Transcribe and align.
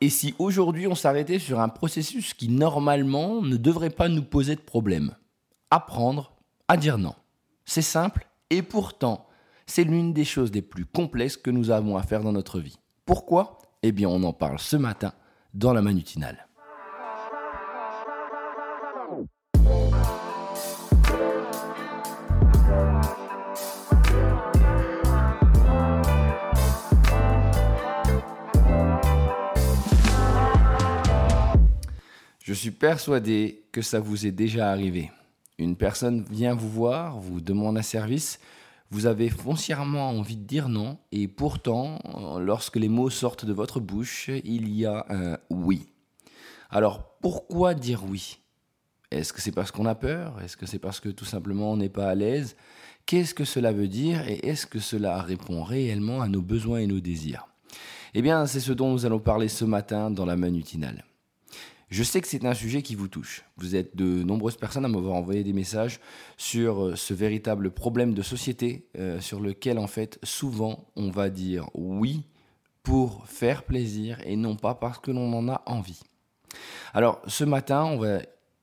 Et 0.00 0.10
si 0.10 0.34
aujourd'hui 0.38 0.86
on 0.86 0.94
s'arrêtait 0.94 1.38
sur 1.38 1.60
un 1.60 1.68
processus 1.68 2.34
qui 2.34 2.48
normalement 2.48 3.40
ne 3.42 3.56
devrait 3.56 3.90
pas 3.90 4.08
nous 4.08 4.22
poser 4.22 4.54
de 4.54 4.60
problème 4.60 5.14
Apprendre 5.70 6.36
à 6.68 6.76
dire 6.76 6.98
non. 6.98 7.14
C'est 7.64 7.82
simple 7.82 8.26
et 8.50 8.62
pourtant 8.62 9.26
c'est 9.66 9.84
l'une 9.84 10.12
des 10.12 10.24
choses 10.24 10.52
les 10.52 10.62
plus 10.62 10.84
complexes 10.84 11.36
que 11.36 11.50
nous 11.50 11.70
avons 11.70 11.96
à 11.96 12.02
faire 12.02 12.22
dans 12.22 12.32
notre 12.32 12.60
vie. 12.60 12.78
Pourquoi? 13.04 13.58
Eh 13.82 13.92
bien 13.92 14.08
on 14.08 14.22
en 14.22 14.32
parle 14.32 14.58
ce 14.58 14.76
matin 14.76 15.12
dans 15.54 15.72
la 15.72 15.82
manutinale. 15.82 16.45
Je 32.46 32.52
suis 32.52 32.70
persuadé 32.70 33.64
que 33.72 33.82
ça 33.82 33.98
vous 33.98 34.24
est 34.24 34.30
déjà 34.30 34.70
arrivé. 34.70 35.10
Une 35.58 35.74
personne 35.74 36.24
vient 36.30 36.54
vous 36.54 36.70
voir, 36.70 37.18
vous 37.18 37.40
demande 37.40 37.76
un 37.76 37.82
service, 37.82 38.38
vous 38.88 39.06
avez 39.06 39.30
foncièrement 39.30 40.10
envie 40.10 40.36
de 40.36 40.44
dire 40.44 40.68
non, 40.68 40.96
et 41.10 41.26
pourtant, 41.26 41.98
lorsque 42.38 42.76
les 42.76 42.88
mots 42.88 43.10
sortent 43.10 43.44
de 43.44 43.52
votre 43.52 43.80
bouche, 43.80 44.30
il 44.44 44.72
y 44.72 44.86
a 44.86 45.04
un 45.08 45.38
oui. 45.50 45.88
Alors 46.70 47.18
pourquoi 47.18 47.74
dire 47.74 48.04
oui? 48.08 48.38
Est-ce 49.10 49.32
que 49.32 49.40
c'est 49.40 49.50
parce 49.50 49.72
qu'on 49.72 49.86
a 49.86 49.96
peur? 49.96 50.40
Est-ce 50.40 50.56
que 50.56 50.66
c'est 50.66 50.78
parce 50.78 51.00
que 51.00 51.08
tout 51.08 51.24
simplement 51.24 51.72
on 51.72 51.76
n'est 51.76 51.88
pas 51.88 52.08
à 52.08 52.14
l'aise? 52.14 52.54
Qu'est-ce 53.06 53.34
que 53.34 53.44
cela 53.44 53.72
veut 53.72 53.88
dire? 53.88 54.28
Et 54.28 54.46
est-ce 54.46 54.68
que 54.68 54.78
cela 54.78 55.20
répond 55.20 55.64
réellement 55.64 56.22
à 56.22 56.28
nos 56.28 56.42
besoins 56.42 56.78
et 56.78 56.86
nos 56.86 57.00
désirs? 57.00 57.48
Eh 58.14 58.22
bien, 58.22 58.46
c'est 58.46 58.60
ce 58.60 58.72
dont 58.72 58.92
nous 58.92 59.04
allons 59.04 59.18
parler 59.18 59.48
ce 59.48 59.64
matin 59.64 60.12
dans 60.12 60.26
la 60.26 60.36
manutinale. 60.36 61.04
Je 61.88 62.02
sais 62.02 62.20
que 62.20 62.26
c'est 62.26 62.44
un 62.44 62.54
sujet 62.54 62.82
qui 62.82 62.96
vous 62.96 63.06
touche. 63.06 63.44
Vous 63.56 63.76
êtes 63.76 63.96
de 63.96 64.24
nombreuses 64.24 64.56
personnes 64.56 64.84
à 64.84 64.88
m'avoir 64.88 65.14
envoyé 65.14 65.44
des 65.44 65.52
messages 65.52 66.00
sur 66.36 66.84
euh, 66.84 66.96
ce 66.96 67.14
véritable 67.14 67.70
problème 67.70 68.12
de 68.12 68.22
société 68.22 68.88
euh, 68.98 69.20
sur 69.20 69.40
lequel 69.40 69.78
en 69.78 69.86
fait 69.86 70.18
souvent 70.24 70.88
on 70.96 71.10
va 71.10 71.30
dire 71.30 71.70
oui 71.74 72.24
pour 72.82 73.26
faire 73.28 73.62
plaisir 73.62 74.18
et 74.24 74.36
non 74.36 74.56
pas 74.56 74.74
parce 74.74 74.98
que 74.98 75.12
l'on 75.12 75.32
en 75.32 75.48
a 75.48 75.62
envie. 75.66 76.00
Alors 76.92 77.22
ce 77.28 77.44
matin, 77.44 77.98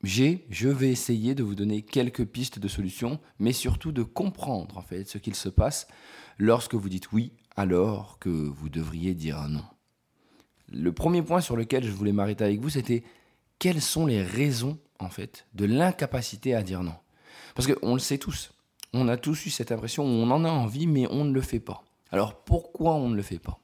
j'ai, 0.03 0.45
je 0.50 0.67
vais 0.67 0.90
essayer 0.90 1.34
de 1.34 1.44
vous 1.44 1.56
donner 1.56 1.81
quelques 1.81 2.25
pistes 2.25 2.59
de 2.59 2.67
solutions, 2.67 3.19
mais 3.40 3.53
surtout 3.53 3.94
de 3.94 4.03
comprendre 4.03 4.78
en 4.78 4.81
fait 4.81 5.08
ce 5.08 5.17
qu'il 5.17 5.36
se 5.36 5.50
passe 5.50 5.88
lorsque 6.38 6.75
vous 6.75 6.90
dites 6.90 7.14
oui 7.14 7.31
alors 7.56 8.19
que 8.19 8.30
vous 8.30 8.69
devriez 8.69 9.14
dire 9.14 9.47
non. 9.47 9.64
Le 10.72 10.92
premier 10.92 11.22
point 11.22 11.40
sur 11.40 11.56
lequel 11.56 11.84
je 11.84 11.92
voulais 11.92 12.12
m'arrêter 12.12 12.44
avec 12.44 12.59
vous, 12.59 12.69
c'était 12.69 13.03
quelles 13.64 13.81
sont 13.81 14.06
les 14.06 14.22
raisons, 14.22 14.78
en 15.00 15.08
fait, 15.08 15.47
de 15.53 15.64
l'incapacité 15.64 16.53
à 16.53 16.64
dire 16.64 16.83
non? 16.83 16.95
Parce 17.56 17.66
qu'on 17.66 17.94
le 17.94 18.00
sait 18.00 18.17
tous. 18.17 18.52
On 18.92 19.08
a 19.08 19.16
tous 19.16 19.45
eu 19.45 19.50
cette 19.50 19.72
impression 19.72 20.03
où 20.03 20.09
on 20.09 20.30
en 20.31 20.44
a 20.44 20.50
envie, 20.50 20.86
mais 20.86 21.08
on 21.09 21.23
ne 21.23 21.31
le 21.31 21.39
fait 21.39 21.61
pas. 21.61 21.81
Alors 22.11 22.44
pourquoi 22.44 22.95
on 22.95 23.08
ne 23.08 23.16
le 23.16 23.22
fait 23.22 23.39
pas? 23.39 23.61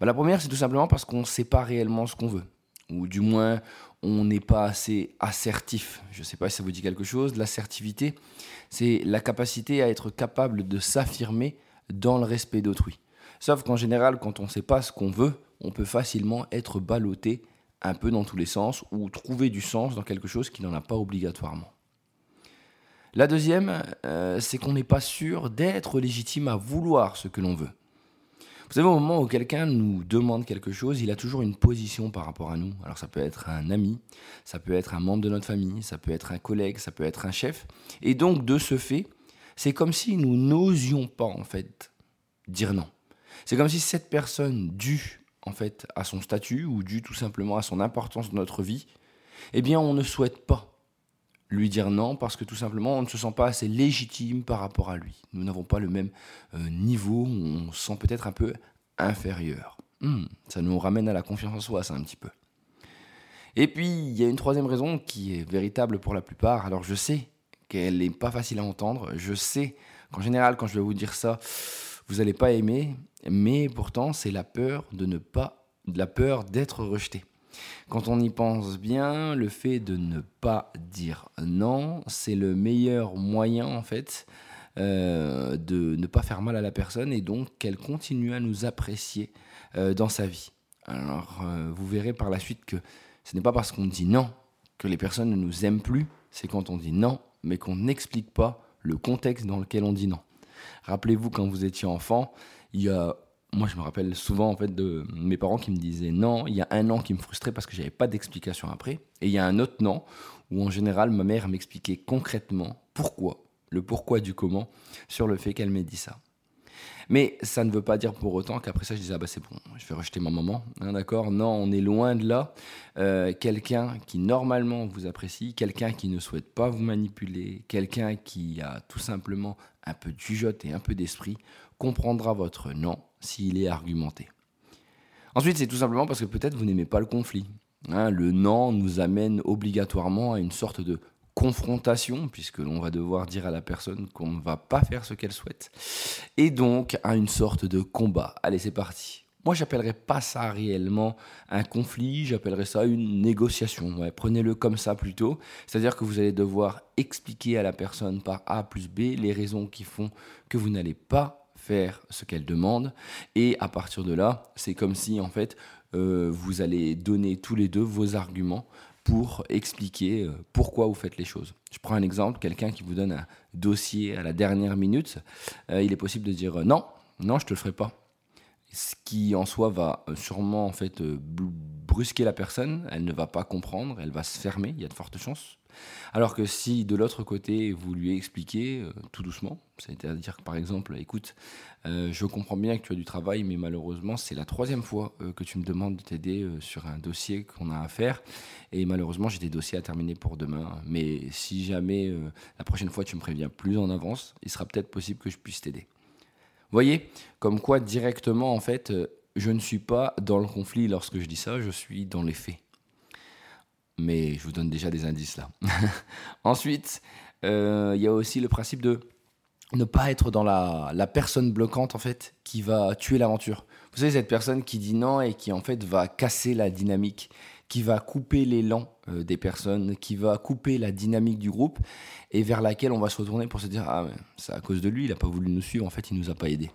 Bah, 0.00 0.06
La 0.06 0.14
première, 0.14 0.40
c'est 0.40 0.48
tout 0.48 0.56
simplement 0.56 0.88
parce 0.88 1.04
qu'on 1.04 1.20
ne 1.20 1.26
sait 1.26 1.44
pas 1.44 1.62
réellement 1.62 2.06
ce 2.06 2.16
qu'on 2.16 2.26
veut. 2.26 2.44
Ou 2.88 3.06
du 3.06 3.20
moins, 3.20 3.60
on 4.02 4.24
n'est 4.24 4.40
pas 4.40 4.64
assez 4.64 5.14
assertif. 5.20 6.02
Je 6.10 6.20
ne 6.20 6.24
sais 6.24 6.38
pas 6.38 6.48
si 6.48 6.56
ça 6.56 6.62
vous 6.62 6.72
dit 6.72 6.80
quelque 6.80 7.04
chose. 7.04 7.36
L'assertivité, 7.36 8.14
c'est 8.70 9.02
la 9.04 9.20
capacité 9.20 9.82
à 9.82 9.90
être 9.90 10.08
capable 10.08 10.66
de 10.66 10.78
s'affirmer 10.78 11.58
dans 11.92 12.16
le 12.16 12.24
respect 12.24 12.62
d'autrui. 12.62 12.98
Sauf 13.40 13.62
qu'en 13.62 13.76
général, 13.76 14.18
quand 14.18 14.40
on 14.40 14.44
ne 14.44 14.48
sait 14.48 14.62
pas 14.62 14.80
ce 14.80 14.90
qu'on 14.90 15.10
veut, 15.10 15.34
on 15.60 15.70
peut 15.70 15.84
facilement 15.84 16.46
être 16.50 16.80
ballotté 16.80 17.42
un 17.82 17.94
peu 17.94 18.10
dans 18.10 18.24
tous 18.24 18.36
les 18.36 18.46
sens 18.46 18.84
ou 18.90 19.10
trouver 19.10 19.50
du 19.50 19.60
sens 19.60 19.94
dans 19.94 20.02
quelque 20.02 20.28
chose 20.28 20.50
qui 20.50 20.62
n'en 20.62 20.72
a 20.72 20.80
pas 20.80 20.96
obligatoirement. 20.96 21.72
La 23.14 23.26
deuxième, 23.26 23.82
euh, 24.06 24.40
c'est 24.40 24.56
qu'on 24.56 24.72
n'est 24.72 24.84
pas 24.84 25.00
sûr 25.00 25.50
d'être 25.50 26.00
légitime 26.00 26.48
à 26.48 26.56
vouloir 26.56 27.16
ce 27.16 27.28
que 27.28 27.42
l'on 27.42 27.54
veut. 27.54 27.68
Vous 28.72 28.76
savez, 28.76 28.88
au 28.88 28.94
moment 28.98 29.20
où 29.20 29.26
quelqu'un 29.26 29.66
nous 29.66 30.02
demande 30.02 30.46
quelque 30.46 30.72
chose, 30.72 31.02
il 31.02 31.10
a 31.10 31.16
toujours 31.16 31.42
une 31.42 31.54
position 31.54 32.10
par 32.10 32.24
rapport 32.24 32.50
à 32.50 32.56
nous. 32.56 32.72
Alors 32.82 32.96
ça 32.96 33.06
peut 33.06 33.20
être 33.20 33.50
un 33.50 33.68
ami, 33.68 33.98
ça 34.46 34.58
peut 34.58 34.72
être 34.72 34.94
un 34.94 35.00
membre 35.00 35.22
de 35.22 35.28
notre 35.28 35.44
famille, 35.44 35.82
ça 35.82 35.98
peut 35.98 36.10
être 36.10 36.32
un 36.32 36.38
collègue, 36.38 36.78
ça 36.78 36.90
peut 36.90 37.04
être 37.04 37.26
un 37.26 37.32
chef. 37.32 37.66
Et 38.00 38.14
donc 38.14 38.46
de 38.46 38.56
ce 38.56 38.78
fait, 38.78 39.06
c'est 39.56 39.74
comme 39.74 39.92
si 39.92 40.16
nous 40.16 40.36
n'osions 40.36 41.06
pas 41.06 41.26
en 41.26 41.44
fait 41.44 41.92
dire 42.48 42.72
non. 42.72 42.88
C'est 43.44 43.58
comme 43.58 43.68
si 43.68 43.78
cette 43.78 44.08
personne, 44.08 44.70
due 44.70 45.21
en 45.44 45.52
fait 45.52 45.86
à 45.96 46.04
son 46.04 46.20
statut 46.20 46.64
ou 46.64 46.82
dû 46.82 47.02
tout 47.02 47.14
simplement 47.14 47.56
à 47.56 47.62
son 47.62 47.80
importance 47.80 48.30
dans 48.30 48.36
notre 48.36 48.62
vie, 48.62 48.86
eh 49.52 49.62
bien 49.62 49.80
on 49.80 49.94
ne 49.94 50.02
souhaite 50.02 50.46
pas 50.46 50.72
lui 51.48 51.68
dire 51.68 51.90
non 51.90 52.16
parce 52.16 52.36
que 52.36 52.44
tout 52.44 52.54
simplement 52.54 52.98
on 52.98 53.02
ne 53.02 53.08
se 53.08 53.18
sent 53.18 53.32
pas 53.36 53.46
assez 53.46 53.68
légitime 53.68 54.42
par 54.42 54.60
rapport 54.60 54.90
à 54.90 54.96
lui. 54.96 55.20
Nous 55.32 55.44
n'avons 55.44 55.64
pas 55.64 55.78
le 55.78 55.88
même 55.88 56.10
euh, 56.54 56.58
niveau, 56.70 57.26
on 57.26 57.72
se 57.72 57.86
sent 57.86 57.96
peut-être 57.96 58.26
un 58.26 58.32
peu 58.32 58.54
inférieur. 58.98 59.76
Hmm, 60.00 60.24
ça 60.48 60.62
nous 60.62 60.78
ramène 60.78 61.08
à 61.08 61.12
la 61.12 61.22
confiance 61.22 61.54
en 61.54 61.60
soi, 61.60 61.82
ça 61.82 61.94
un 61.94 62.02
petit 62.02 62.16
peu. 62.16 62.30
Et 63.54 63.68
puis 63.68 63.86
il 63.86 64.18
y 64.18 64.24
a 64.24 64.28
une 64.28 64.36
troisième 64.36 64.66
raison 64.66 64.98
qui 64.98 65.38
est 65.38 65.48
véritable 65.48 65.98
pour 65.98 66.14
la 66.14 66.22
plupart. 66.22 66.66
Alors 66.66 66.82
je 66.82 66.94
sais 66.94 67.28
qu'elle 67.68 67.98
n'est 67.98 68.10
pas 68.10 68.30
facile 68.30 68.58
à 68.58 68.64
entendre, 68.64 69.12
je 69.16 69.34
sais 69.34 69.76
qu'en 70.10 70.20
général 70.20 70.56
quand 70.56 70.66
je 70.66 70.74
vais 70.74 70.80
vous 70.80 70.94
dire 70.94 71.14
ça, 71.14 71.38
vous 72.08 72.16
n'allez 72.16 72.32
pas 72.32 72.52
aimer, 72.52 72.96
mais 73.28 73.68
pourtant 73.68 74.12
c'est 74.12 74.30
la 74.30 74.44
peur 74.44 74.84
de 74.92 75.06
ne 75.06 75.18
pas, 75.18 75.66
la 75.94 76.06
peur 76.06 76.44
d'être 76.44 76.84
rejeté. 76.84 77.24
Quand 77.88 78.08
on 78.08 78.20
y 78.20 78.30
pense 78.30 78.78
bien, 78.78 79.34
le 79.34 79.48
fait 79.48 79.78
de 79.78 79.96
ne 79.96 80.20
pas 80.40 80.72
dire 80.90 81.28
non, 81.42 82.02
c'est 82.06 82.34
le 82.34 82.54
meilleur 82.54 83.16
moyen 83.16 83.66
en 83.66 83.82
fait 83.82 84.26
euh, 84.78 85.56
de 85.56 85.96
ne 85.96 86.06
pas 86.06 86.22
faire 86.22 86.40
mal 86.40 86.56
à 86.56 86.62
la 86.62 86.70
personne 86.70 87.12
et 87.12 87.20
donc 87.20 87.48
qu'elle 87.58 87.76
continue 87.76 88.32
à 88.32 88.40
nous 88.40 88.64
apprécier 88.64 89.32
euh, 89.76 89.92
dans 89.94 90.08
sa 90.08 90.26
vie. 90.26 90.50
Alors 90.86 91.42
euh, 91.44 91.70
vous 91.74 91.86
verrez 91.86 92.12
par 92.12 92.30
la 92.30 92.38
suite 92.38 92.64
que 92.64 92.76
ce 93.24 93.36
n'est 93.36 93.42
pas 93.42 93.52
parce 93.52 93.70
qu'on 93.70 93.86
dit 93.86 94.06
non 94.06 94.30
que 94.78 94.88
les 94.88 94.96
personnes 94.96 95.30
ne 95.30 95.36
nous 95.36 95.64
aiment 95.64 95.82
plus, 95.82 96.06
c'est 96.30 96.48
quand 96.48 96.70
on 96.70 96.76
dit 96.76 96.92
non 96.92 97.20
mais 97.42 97.58
qu'on 97.58 97.76
n'explique 97.76 98.30
pas 98.32 98.64
le 98.80 98.96
contexte 98.96 99.46
dans 99.46 99.58
lequel 99.58 99.84
on 99.84 99.92
dit 99.92 100.06
non. 100.06 100.20
Rappelez-vous 100.84 101.30
quand 101.30 101.46
vous 101.48 101.64
étiez 101.64 101.86
enfant, 101.86 102.32
il 102.72 102.82
y 102.82 102.88
a 102.88 103.16
moi, 103.54 103.68
je 103.68 103.76
me 103.76 103.82
rappelle 103.82 104.14
souvent 104.14 104.48
en 104.48 104.56
fait 104.56 104.74
de 104.74 105.04
mes 105.14 105.36
parents 105.36 105.58
qui 105.58 105.70
me 105.70 105.76
disaient 105.76 106.10
non. 106.10 106.46
Il 106.46 106.54
y 106.54 106.62
a 106.62 106.68
un 106.70 106.84
non 106.84 107.00
qui 107.00 107.12
me 107.12 107.18
frustrait 107.18 107.52
parce 107.52 107.66
que 107.66 107.76
j'avais 107.76 107.90
pas 107.90 108.06
d'explication 108.06 108.70
après. 108.70 109.00
Et 109.20 109.26
il 109.26 109.30
y 109.30 109.36
a 109.36 109.44
un 109.44 109.58
autre 109.58 109.76
non 109.80 110.04
où 110.50 110.62
en 110.64 110.70
général 110.70 111.10
ma 111.10 111.24
mère 111.24 111.48
m'expliquait 111.48 111.98
concrètement 111.98 112.82
pourquoi, 112.94 113.44
le 113.68 113.82
pourquoi 113.82 114.20
du 114.20 114.32
comment, 114.32 114.70
sur 115.08 115.26
le 115.26 115.36
fait 115.36 115.52
qu'elle 115.52 115.70
m'ait 115.70 115.84
dit 115.84 115.96
ça. 115.96 116.18
Mais 117.08 117.36
ça 117.42 117.64
ne 117.64 117.70
veut 117.70 117.82
pas 117.82 117.98
dire 117.98 118.14
pour 118.14 118.32
autant 118.34 118.58
qu'après 118.58 118.84
ça 118.84 118.94
je 118.94 119.00
disais 119.00 119.14
ah 119.14 119.18
bah 119.18 119.26
c'est 119.26 119.42
bon, 119.42 119.56
je 119.76 119.86
vais 119.86 119.94
rejeter 119.94 120.20
ma 120.20 120.30
maman, 120.30 120.64
hein, 120.80 120.92
d'accord? 120.92 121.30
Non, 121.30 121.50
on 121.50 121.70
est 121.72 121.80
loin 121.80 122.14
de 122.14 122.26
là. 122.26 122.54
Euh, 122.98 123.32
quelqu'un 123.38 123.98
qui 124.06 124.18
normalement 124.18 124.86
vous 124.86 125.06
apprécie, 125.06 125.52
quelqu'un 125.54 125.92
qui 125.92 126.08
ne 126.08 126.18
souhaite 126.18 126.54
pas 126.54 126.70
vous 126.70 126.82
manipuler, 126.82 127.64
quelqu'un 127.68 128.16
qui 128.16 128.60
a 128.62 128.80
tout 128.88 128.98
simplement 128.98 129.56
un 129.84 129.94
peu 129.94 130.12
de 130.12 130.20
jugeote 130.20 130.64
et 130.64 130.72
un 130.72 130.80
peu 130.80 130.94
d'esprit 130.94 131.36
comprendra 131.78 132.32
votre 132.32 132.72
non 132.72 132.98
s'il 133.20 133.60
est 133.60 133.68
argumenté. 133.68 134.28
Ensuite, 135.34 135.58
c'est 135.58 135.66
tout 135.66 135.76
simplement 135.76 136.06
parce 136.06 136.20
que 136.20 136.26
peut-être 136.26 136.54
vous 136.54 136.64
n'aimez 136.64 136.84
pas 136.84 137.00
le 137.00 137.06
conflit. 137.06 137.46
Hein. 137.88 138.10
le 138.10 138.30
non 138.30 138.70
nous 138.70 139.00
amène 139.00 139.40
obligatoirement 139.44 140.34
à 140.34 140.38
une 140.38 140.52
sorte 140.52 140.80
de 140.80 141.00
confrontation, 141.34 142.28
puisque 142.28 142.58
l'on 142.58 142.80
va 142.80 142.90
devoir 142.90 143.26
dire 143.26 143.46
à 143.46 143.50
la 143.50 143.62
personne 143.62 144.08
qu'on 144.10 144.30
ne 144.30 144.40
va 144.40 144.56
pas 144.56 144.82
faire 144.82 145.04
ce 145.04 145.14
qu'elle 145.14 145.32
souhaite, 145.32 145.70
et 146.36 146.50
donc 146.50 146.98
à 147.02 147.16
une 147.16 147.28
sorte 147.28 147.64
de 147.64 147.80
combat. 147.80 148.34
Allez, 148.42 148.58
c'est 148.58 148.70
parti. 148.70 149.24
Moi, 149.44 149.54
j'appellerais 149.54 149.92
pas 149.92 150.20
ça 150.20 150.52
réellement 150.52 151.16
un 151.48 151.64
conflit, 151.64 152.24
j'appellerais 152.26 152.64
ça 152.64 152.84
une 152.84 153.20
négociation. 153.20 154.10
Prenez-le 154.14 154.54
comme 154.54 154.76
ça 154.76 154.94
plutôt. 154.94 155.38
C'est-à-dire 155.66 155.96
que 155.96 156.04
vous 156.04 156.18
allez 156.18 156.32
devoir 156.32 156.82
expliquer 156.96 157.58
à 157.58 157.62
la 157.62 157.72
personne 157.72 158.22
par 158.22 158.42
A 158.46 158.62
plus 158.62 158.88
B 158.88 159.18
les 159.18 159.32
raisons 159.32 159.66
qui 159.66 159.84
font 159.84 160.10
que 160.48 160.58
vous 160.58 160.70
n'allez 160.70 160.94
pas 160.94 161.42
faire 161.56 162.00
ce 162.10 162.24
qu'elle 162.24 162.44
demande. 162.44 162.92
Et 163.34 163.56
à 163.60 163.68
partir 163.68 164.04
de 164.04 164.14
là, 164.14 164.52
c'est 164.56 164.74
comme 164.74 164.94
si 164.94 165.20
en 165.20 165.28
fait 165.28 165.56
euh, 165.94 166.30
vous 166.32 166.60
allez 166.60 166.94
donner 166.94 167.36
tous 167.36 167.54
les 167.54 167.68
deux 167.68 167.80
vos 167.80 168.16
arguments 168.16 168.66
pour 169.04 169.44
expliquer 169.48 170.22
euh, 170.22 170.32
pourquoi 170.52 170.86
vous 170.86 170.94
faites 170.94 171.16
les 171.16 171.24
choses. 171.24 171.54
Je 171.70 171.78
prends 171.78 171.94
un 171.94 172.02
exemple, 172.02 172.38
quelqu'un 172.38 172.70
qui 172.70 172.82
vous 172.82 172.94
donne 172.94 173.12
un 173.12 173.26
dossier 173.54 174.16
à 174.16 174.22
la 174.22 174.32
dernière 174.32 174.76
minute, 174.76 175.18
euh, 175.70 175.82
il 175.82 175.92
est 175.92 175.96
possible 175.96 176.26
de 176.26 176.32
dire 176.32 176.64
non, 176.64 176.84
non, 177.20 177.38
je 177.38 177.46
te 177.46 177.50
le 177.50 177.58
ferai 177.58 177.72
pas. 177.72 178.01
Ce 178.72 178.94
qui 179.04 179.34
en 179.34 179.44
soi 179.44 179.68
va 179.68 180.04
sûrement 180.14 180.66
en 180.66 180.72
fait 180.72 181.02
brusquer 181.02 182.24
la 182.24 182.32
personne, 182.32 182.88
elle 182.90 183.04
ne 183.04 183.12
va 183.12 183.26
pas 183.26 183.44
comprendre, 183.44 183.98
elle 184.00 184.10
va 184.10 184.22
se 184.22 184.38
fermer, 184.38 184.74
il 184.76 184.80
y 184.80 184.84
a 184.84 184.88
de 184.88 184.94
fortes 184.94 185.18
chances. 185.18 185.58
Alors 186.12 186.34
que 186.34 186.44
si 186.44 186.84
de 186.84 186.96
l'autre 186.96 187.22
côté, 187.22 187.72
vous 187.72 187.94
lui 187.94 188.16
expliquez 188.16 188.80
euh, 188.80 188.92
tout 189.10 189.22
doucement, 189.22 189.58
c'est-à-dire 189.78 190.36
par 190.44 190.56
exemple, 190.56 190.96
écoute, 190.98 191.34
euh, 191.86 192.10
je 192.12 192.26
comprends 192.26 192.56
bien 192.56 192.76
que 192.78 192.82
tu 192.82 192.92
as 192.92 192.96
du 192.96 193.04
travail, 193.04 193.42
mais 193.44 193.56
malheureusement, 193.56 194.16
c'est 194.16 194.34
la 194.34 194.44
troisième 194.44 194.82
fois 194.82 195.14
euh, 195.20 195.32
que 195.32 195.44
tu 195.44 195.58
me 195.58 195.64
demandes 195.64 195.96
de 195.96 196.02
t'aider 196.02 196.48
sur 196.60 196.86
un 196.86 196.98
dossier 196.98 197.44
qu'on 197.44 197.70
a 197.70 197.80
à 197.80 197.88
faire. 197.88 198.22
Et 198.72 198.84
malheureusement, 198.84 199.28
j'ai 199.28 199.38
des 199.38 199.50
dossiers 199.50 199.78
à 199.78 199.82
terminer 199.82 200.14
pour 200.14 200.36
demain. 200.36 200.80
Mais 200.86 201.30
si 201.30 201.64
jamais 201.64 202.12
la 202.58 202.64
prochaine 202.64 202.90
fois 202.90 203.04
tu 203.04 203.16
me 203.16 203.20
préviens 203.20 203.48
plus 203.48 203.78
en 203.78 203.90
avance, 203.90 204.34
il 204.42 204.50
sera 204.50 204.64
peut-être 204.64 204.90
possible 204.90 205.18
que 205.18 205.30
je 205.30 205.38
puisse 205.38 205.60
t'aider. 205.60 205.86
Voyez, 206.72 207.10
comme 207.38 207.60
quoi 207.60 207.80
directement, 207.80 208.54
en 208.54 208.60
fait, 208.60 208.92
je 209.36 209.50
ne 209.50 209.60
suis 209.60 209.78
pas 209.78 210.14
dans 210.20 210.38
le 210.38 210.46
conflit 210.46 210.88
lorsque 210.88 211.18
je 211.18 211.26
dis 211.26 211.36
ça, 211.36 211.60
je 211.60 211.70
suis 211.70 212.06
dans 212.06 212.22
les 212.22 212.32
faits. 212.32 212.56
Mais 213.98 214.34
je 214.34 214.42
vous 214.42 214.52
donne 214.52 214.70
déjà 214.70 214.90
des 214.90 215.04
indices 215.04 215.36
là. 215.36 215.50
Ensuite, 216.44 217.02
euh, 217.44 217.92
il 217.94 218.02
y 218.02 218.06
a 218.06 218.12
aussi 218.12 218.40
le 218.40 218.48
principe 218.48 218.82
de 218.82 219.00
ne 219.74 219.84
pas 219.84 220.10
être 220.10 220.30
dans 220.30 220.42
la, 220.42 220.90
la 220.94 221.06
personne 221.06 221.52
bloquante 221.52 221.94
en 221.94 221.98
fait 221.98 222.34
qui 222.44 222.62
va 222.62 222.94
tuer 222.94 223.18
l'aventure. 223.18 223.66
Vous 223.92 223.98
savez, 223.98 224.12
cette 224.12 224.28
personne 224.28 224.64
qui 224.64 224.78
dit 224.78 224.94
non 224.94 225.20
et 225.20 225.34
qui 225.34 225.52
en 225.52 225.60
fait 225.60 225.84
va 225.84 226.08
casser 226.08 226.54
la 226.54 226.70
dynamique, 226.70 227.30
qui 227.72 227.82
va 227.82 228.00
couper 228.00 228.44
l'élan 228.44 228.86
euh, 229.08 229.24
des 229.24 229.38
personnes, 229.38 229.96
qui 229.96 230.14
va 230.14 230.36
couper 230.36 230.76
la 230.76 230.92
dynamique 230.92 231.38
du 231.38 231.50
groupe 231.50 231.78
et 232.30 232.42
vers 232.42 232.60
laquelle 232.60 232.92
on 232.92 232.98
va 232.98 233.08
se 233.08 233.16
retourner 233.16 233.46
pour 233.46 233.60
se 233.60 233.66
dire 233.66 233.88
Ah, 233.88 234.08
c'est 234.36 234.52
à 234.52 234.60
cause 234.60 234.82
de 234.82 234.90
lui, 234.90 235.04
il 235.04 235.08
n'a 235.08 235.16
pas 235.16 235.26
voulu 235.26 235.50
nous 235.50 235.62
suivre, 235.62 235.86
en 235.86 235.88
fait, 235.88 236.10
il 236.10 236.18
nous 236.18 236.28
a 236.28 236.34
pas 236.34 236.50
aidés. 236.50 236.70